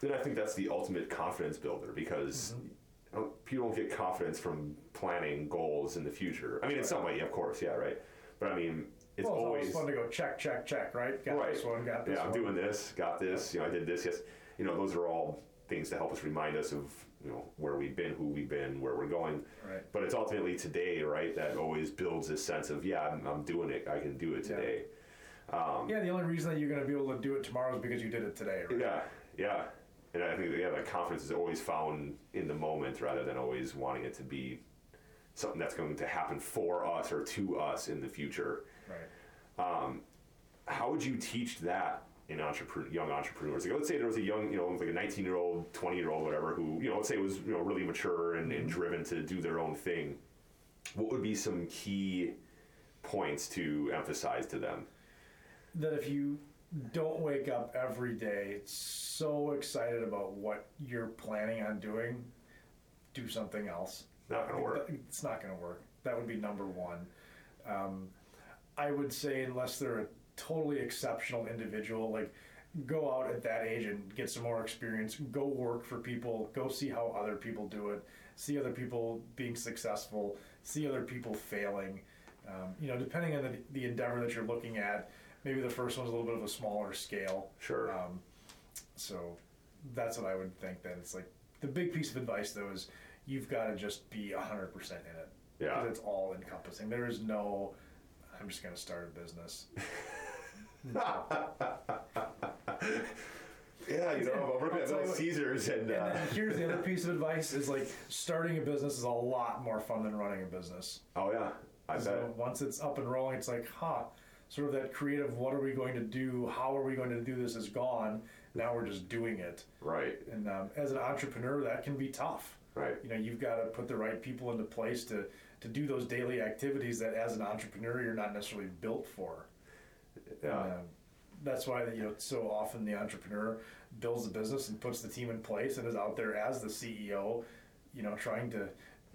[0.00, 3.18] then I think that's the ultimate confidence builder because Mm-hmm.
[3.22, 6.60] you people don't get confidence from planning goals in the future.
[6.62, 7.98] I mean, in some way, of course, yeah, right.
[8.38, 8.84] But I mean,
[9.16, 11.24] it's well, it's always always fun to go check, check, check, right?
[11.24, 11.52] Got right.
[11.54, 12.40] this one, got this yeah, I'm one.
[12.42, 13.52] doing this, got this.
[13.54, 14.04] You know, I did this.
[14.04, 14.18] Yes,
[14.58, 16.92] you know, those are all things to help us remind us of
[17.24, 19.42] you know where we've been, who we've been, where we're going.
[19.68, 19.82] Right.
[19.92, 21.34] But it's ultimately today, right?
[21.34, 23.88] That always builds this sense of yeah, I'm, I'm doing it.
[23.90, 24.56] I can do it Yeah.
[24.56, 24.82] today.
[25.52, 27.74] Um, yeah, the only reason that you're going to be able to do it tomorrow
[27.76, 28.78] is because you did it today, right?
[28.78, 29.00] Yeah,
[29.38, 29.62] yeah.
[30.12, 33.74] and I think yeah, that confidence is always found in the moment rather than always
[33.74, 34.60] wanting it to be
[35.34, 38.64] something that's going to happen for us or to us in the future.
[38.88, 39.64] Right.
[39.84, 40.02] Um,
[40.66, 43.64] how would you teach that in entrepreneur, young entrepreneurs?
[43.64, 45.96] Like, let's say there was a young, you know, like a 19 year old, 20
[45.96, 48.68] year old, whatever, who, you know, let's say was, you know, really mature and, and
[48.68, 50.16] driven to do their own thing.
[50.94, 52.32] What would be some key
[53.02, 54.86] points to emphasize to them?
[55.78, 56.38] that if you
[56.92, 62.22] don't wake up every day so excited about what you're planning on doing,
[63.14, 64.04] do something else.
[64.28, 64.90] Not gonna work.
[64.90, 65.82] It's not going to work.
[66.04, 67.06] That would be number one.
[67.66, 68.08] Um,
[68.76, 70.06] I would say, unless they're a
[70.38, 72.32] totally exceptional individual, like
[72.86, 76.68] go out at that age and get some more experience, go work for people, go
[76.68, 78.04] see how other people do it,
[78.36, 82.00] see other people being successful, see other people failing.
[82.46, 85.10] Um, you know, depending on the, the endeavor that you're looking at,
[85.44, 87.48] maybe the first one's a little bit of a smaller scale.
[87.58, 87.92] Sure.
[87.92, 88.20] Um,
[88.96, 89.36] so
[89.94, 90.82] that's what I would think.
[90.82, 91.30] That it's like
[91.60, 92.88] the big piece of advice though is
[93.26, 95.28] you've got to just be hundred percent in it.
[95.58, 95.80] Yeah.
[95.80, 96.88] Because it's all encompassing.
[96.88, 97.74] There is no.
[98.40, 99.66] I'm just going to start a business.
[103.88, 107.04] Yeah, you know, I'll at Little Caesars and, And uh, then here's the other piece
[107.04, 110.46] of advice: is like starting a business is a lot more fun than running a
[110.46, 111.00] business.
[111.16, 111.50] oh yeah,
[111.88, 112.36] I So bet.
[112.36, 114.02] once it's up and rolling, it's like, huh,
[114.50, 115.32] sort of that creative.
[115.38, 116.52] What are we going to do?
[116.54, 117.56] How are we going to do this?
[117.56, 118.20] Is gone.
[118.54, 119.64] Now we're just doing it.
[119.80, 122.56] Right, And um, as an entrepreneur, that can be tough.
[122.74, 122.96] right.
[123.04, 125.24] You know, you've got to put the right people into place to
[125.60, 129.46] to do those daily activities that, as an entrepreneur, you're not necessarily built for.
[130.42, 130.78] Yeah, And, um,
[131.44, 133.58] that's why you know so often the entrepreneur
[134.00, 136.68] builds a business and puts the team in place and is out there as the
[136.68, 137.44] CEO,
[137.94, 138.68] you know, trying to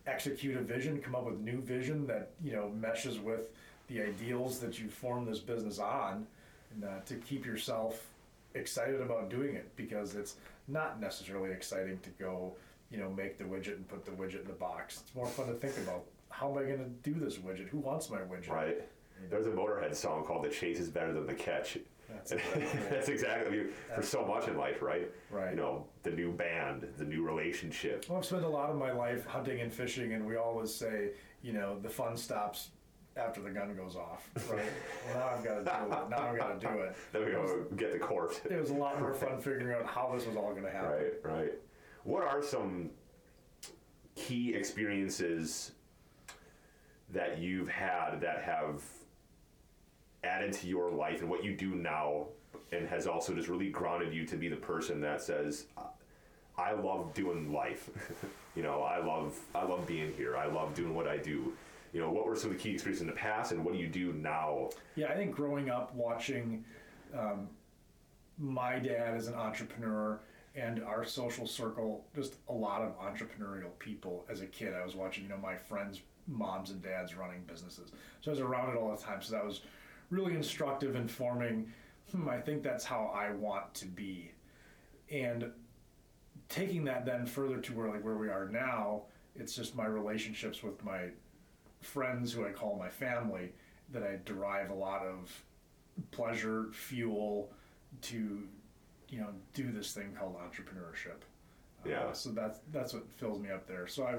[0.08, 3.50] execute a vision, come up with new vision that you know meshes with
[3.88, 6.26] the ideals that you form this business on,
[6.74, 8.08] and uh, to keep yourself
[8.56, 10.36] excited about doing it because it's
[10.68, 12.54] not necessarily exciting to go,
[12.92, 15.02] you know, make the widget and put the widget in the box.
[15.02, 17.68] It's more fun to think about how am I going to do this widget?
[17.70, 18.50] Who wants my widget?
[18.50, 18.82] right.
[19.30, 21.78] There's a Motorhead song called "The Chase is Better Than the Catch."
[22.10, 22.80] That's exactly.
[22.90, 23.48] That's exactly.
[23.48, 25.10] I mean, for so much in life, right?
[25.32, 25.52] Right.
[25.52, 28.06] You know, the new band, the new relationship.
[28.08, 31.12] Well, I've spent a lot of my life hunting and fishing, and we always say,
[31.42, 32.70] you know, the fun stops
[33.16, 34.64] after the gun goes off, right?
[35.06, 36.10] well, now I've got to do it.
[36.10, 36.96] Now I've got to do it.
[37.12, 38.42] Then we go get the corpse.
[38.50, 40.92] It was a lot more fun figuring out how this was all going to happen.
[40.92, 41.52] Right, right.
[42.04, 42.90] What are some
[44.16, 45.74] key experiences
[47.12, 48.82] that you've had that have
[50.24, 52.28] added to your life and what you do now
[52.72, 55.66] and has also just really grounded you to be the person that says
[56.58, 57.90] I love doing life.
[58.56, 60.38] you know, I love I love being here.
[60.38, 61.54] I love doing what I do.
[61.94, 63.80] You know, what were some of the key experiences in the past and what do
[63.80, 64.70] you do now?
[64.96, 66.64] Yeah, I think growing up watching
[67.16, 67.48] um,
[68.40, 70.20] my dad as an entrepreneur
[70.56, 74.74] and our social circle, just a lot of entrepreneurial people as a kid.
[74.74, 77.92] I was watching, you know, my friends' moms and dads running businesses.
[78.22, 79.22] So I was around it all the time.
[79.22, 79.62] So that was
[80.10, 81.72] really instructive in forming,
[82.12, 84.32] hmm, I think that's how I want to be.
[85.12, 85.52] And
[86.50, 89.04] taking that then further to where like where we are now,
[89.36, 91.10] it's just my relationships with my
[91.82, 93.52] friends who I call my family
[93.92, 95.32] that I derive a lot of
[96.12, 97.52] pleasure, fuel
[98.04, 98.44] to,
[99.10, 101.22] you know, do this thing called entrepreneurship.
[101.86, 102.12] Uh, Yeah.
[102.14, 103.88] so that's that's what fills me up there.
[103.88, 104.16] So I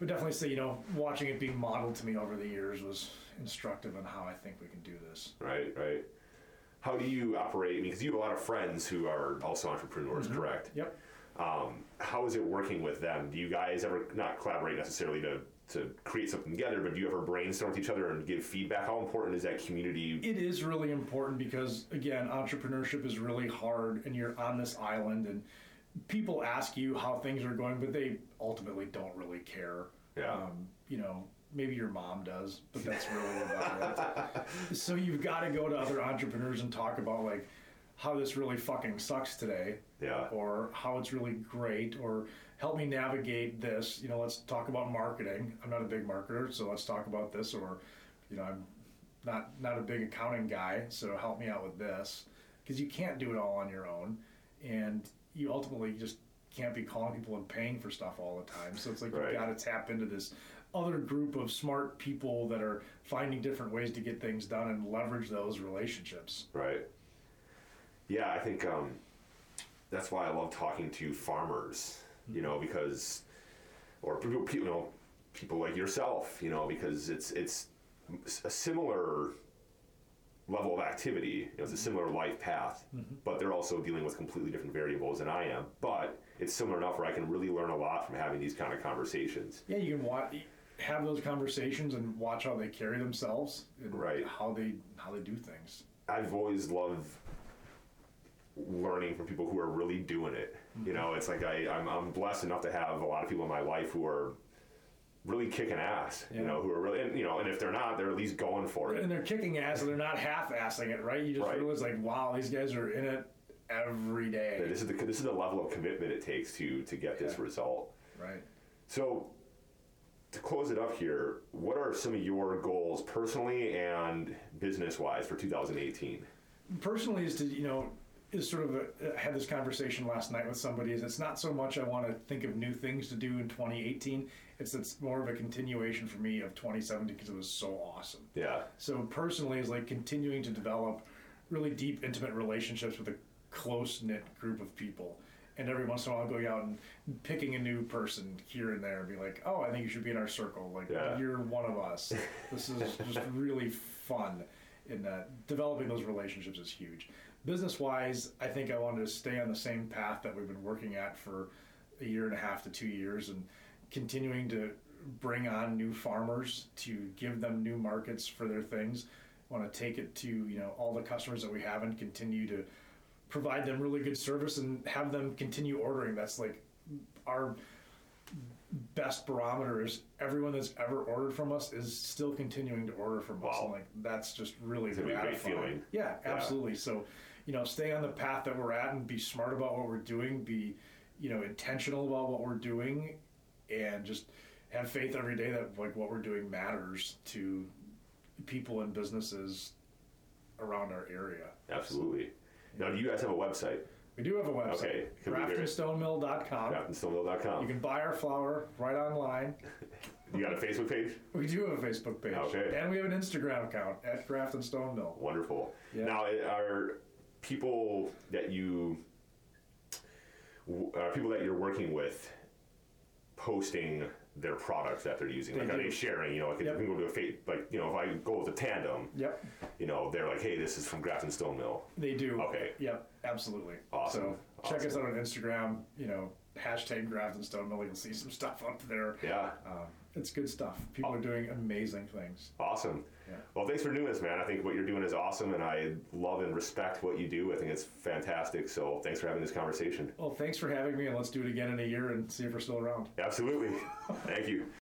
[0.00, 3.10] would definitely say, you know, watching it being modeled to me over the years was
[3.38, 5.34] instructive on how I think we can do this.
[5.40, 6.02] Right, right.
[6.80, 7.82] How do you operate?
[7.82, 10.70] Because you have a lot of friends who are also entrepreneurs, correct?
[10.74, 10.98] Yep.
[11.38, 13.30] Um, how is it working with them?
[13.30, 17.08] Do you guys ever not collaborate necessarily to, to create something together, but do you
[17.08, 18.86] ever brainstorm with each other and give feedback?
[18.86, 20.18] How important is that community?
[20.22, 25.26] It is really important because again, entrepreneurship is really hard, and you're on this island,
[25.26, 25.42] and
[26.08, 29.86] people ask you how things are going, but they ultimately don't really care.
[30.16, 30.32] Yeah.
[30.32, 33.98] Um, you know, maybe your mom does, but that's really about
[34.34, 34.42] it.
[34.76, 37.48] So you've got to go to other entrepreneurs and talk about like
[37.96, 40.28] how this really fucking sucks today, Yeah.
[40.32, 42.26] or how it's really great, or
[42.56, 44.00] help me navigate this.
[44.02, 45.52] You know, let's talk about marketing.
[45.62, 47.52] I'm not a big marketer, so let's talk about this.
[47.52, 47.78] Or,
[48.30, 48.64] you know, I'm
[49.24, 52.24] not not a big accounting guy, so help me out with this
[52.64, 54.16] because you can't do it all on your own,
[54.64, 55.02] and
[55.34, 56.16] you ultimately just
[56.54, 58.76] can't be calling people and paying for stuff all the time.
[58.76, 59.32] So it's like Right.
[59.32, 60.34] you've got to tap into this
[60.74, 64.90] other group of smart people that are finding different ways to get things done and
[64.90, 66.46] leverage those relationships.
[66.52, 66.86] Right.
[68.08, 68.90] Yeah, I think um,
[69.90, 71.98] that's why I love talking to farmers.
[72.32, 73.22] You know, because
[74.02, 74.88] or people, you know,
[75.34, 76.40] people like yourself.
[76.42, 77.66] You know, because it's it's
[78.44, 79.30] a similar
[80.50, 81.28] level of activity.
[81.52, 81.84] You know, it's a mm-hmm.
[81.84, 83.14] similar life path, mm-hmm.
[83.24, 85.66] but they're also dealing with completely different variables than I am.
[85.80, 88.72] But it's similar enough where I can really learn a lot from having these kind
[88.72, 89.62] of conversations.
[89.68, 90.34] Yeah, you can watch,
[90.78, 94.26] have those conversations and watch how they carry themselves and Right.
[94.26, 95.84] how they how they do things.
[96.08, 97.06] I've always loved
[98.56, 100.56] learning from people who are really doing it.
[100.74, 100.94] You mm-hmm.
[100.94, 103.50] know, it's like I, I'm, I'm blessed enough to have a lot of people in
[103.50, 104.34] my life who are
[105.24, 106.26] really kicking ass.
[106.32, 108.36] You know, who are really, and, you know, and if they're not, they're at least
[108.36, 109.02] going for it.
[109.02, 111.22] And they're kicking ass and they're not half-assing it, right?
[111.22, 111.58] You just Right.
[111.58, 113.24] realize like, wow, these guys are in it
[113.68, 114.64] every day.
[114.66, 117.38] This is the this is the level of commitment it takes to to get this
[117.38, 117.92] result.
[118.18, 118.42] Right.
[118.88, 119.26] So,
[120.32, 125.26] to close it up here, what are some of your goals personally and business wise
[125.26, 126.24] for 2018?
[126.80, 127.90] personally is to you know
[128.32, 131.52] is sort of a, had this conversation last night with somebody is it's not so
[131.52, 134.28] much I want to think of new things to do in 2018
[134.58, 138.20] it's it's more of a continuation for me of 2017 because it was so awesome.
[138.34, 141.00] Yeah, so personally is like continuing to develop
[141.50, 143.14] really deep intimate relationships with a
[143.50, 145.16] close knit group of people.
[145.56, 146.78] And every once in a while going out and
[147.22, 150.04] picking a new person here and there and be like oh I think you should
[150.04, 150.70] be in our circle.
[150.74, 151.18] Like Yeah.
[151.18, 152.12] you're one of us.
[152.52, 152.76] This is
[153.10, 154.44] just really fun
[154.90, 157.08] in that developing those relationships is huge.
[157.46, 160.62] Business wise i think i wanted to stay on the same path that we've been
[160.62, 161.48] working at for
[162.02, 163.42] a year and a half to two years and
[163.90, 164.70] continuing to
[165.20, 169.06] bring on new farmers to give them new markets for their things.
[169.48, 172.46] Want to take it to you know all the customers that we have and continue
[172.46, 172.64] to
[173.28, 176.14] provide them really good service and have them continue ordering.
[176.14, 176.62] That's like
[177.26, 177.56] our
[178.94, 183.38] best barometer is everyone that's ever ordered from us is still continuing to order from
[183.38, 183.42] us.
[183.54, 183.60] Wow.
[183.64, 185.82] And like that's just really It's a great feeling.
[185.92, 186.32] Yeah, Yeah.
[186.32, 186.76] absolutely.
[186.76, 187.04] So,
[187.46, 189.96] you know, stay on the path that we're at and be smart about what we're
[189.98, 190.76] doing, be,
[191.18, 193.16] you know, intentional about what we're doing
[193.70, 194.26] and just
[194.68, 197.66] have faith every day that like what we're doing matters to
[198.46, 199.72] people and businesses
[200.60, 201.46] around our area.
[201.70, 202.30] absolutely.
[202.78, 203.80] Now, do you guys have a website?
[204.22, 205.04] We do have a website, Okay.
[205.24, 205.60] Can we hear it?
[205.66, 206.74] graftonstonemill.com.
[206.74, 207.62] CaptainStonemill.com.
[207.62, 209.54] You can buy our flour right online.
[210.32, 211.10] You got a Facebook page?
[211.32, 212.34] We do have a Facebook page.
[212.34, 212.78] Okay.
[212.80, 215.16] And we have an Instagram account at Grafton Stone Mill.
[215.18, 215.74] Wonderful.
[215.92, 216.04] Yeah.
[216.04, 216.98] Now, eh, are
[217.42, 218.96] people that you
[220.96, 222.30] are people that you're working with
[223.34, 224.04] posting
[224.36, 225.56] their products that they're using?
[225.58, 226.32] They like, are they sharing?
[226.34, 226.74] You know, like, Yep.
[226.76, 229.44] if you go to a like, you know, if I go with a tandem, Yep,
[229.80, 231.82] you know, they're like, hey, this is from Grafton Stone Mill.
[231.98, 232.40] they do.
[232.42, 232.70] Okay.
[232.78, 233.74] Yep, absolutely.
[233.92, 234.36] Awesome.
[234.64, 237.84] So check us out on Instagram, you know, hashtag Grafton Stone Mill.
[237.84, 239.16] You'll see some stuff up there.
[239.22, 239.50] Yeah.
[239.66, 240.76] Um, it's good stuff.
[240.92, 242.50] People are doing amazing things.
[242.58, 243.04] Awesome.
[243.28, 243.36] Yeah.
[243.54, 244.40] Well, thanks for doing this, man.
[244.40, 247.52] I think what you're doing is awesome, and I love and respect what you do.
[247.52, 248.68] I think it's fantastic.
[248.68, 250.10] So, thanks for having this conversation.
[250.18, 252.44] Well, thanks for having me, and let's do it again in a year and see
[252.44, 253.08] if we're still around.
[253.18, 253.70] Absolutely.
[254.26, 254.66] Thank you.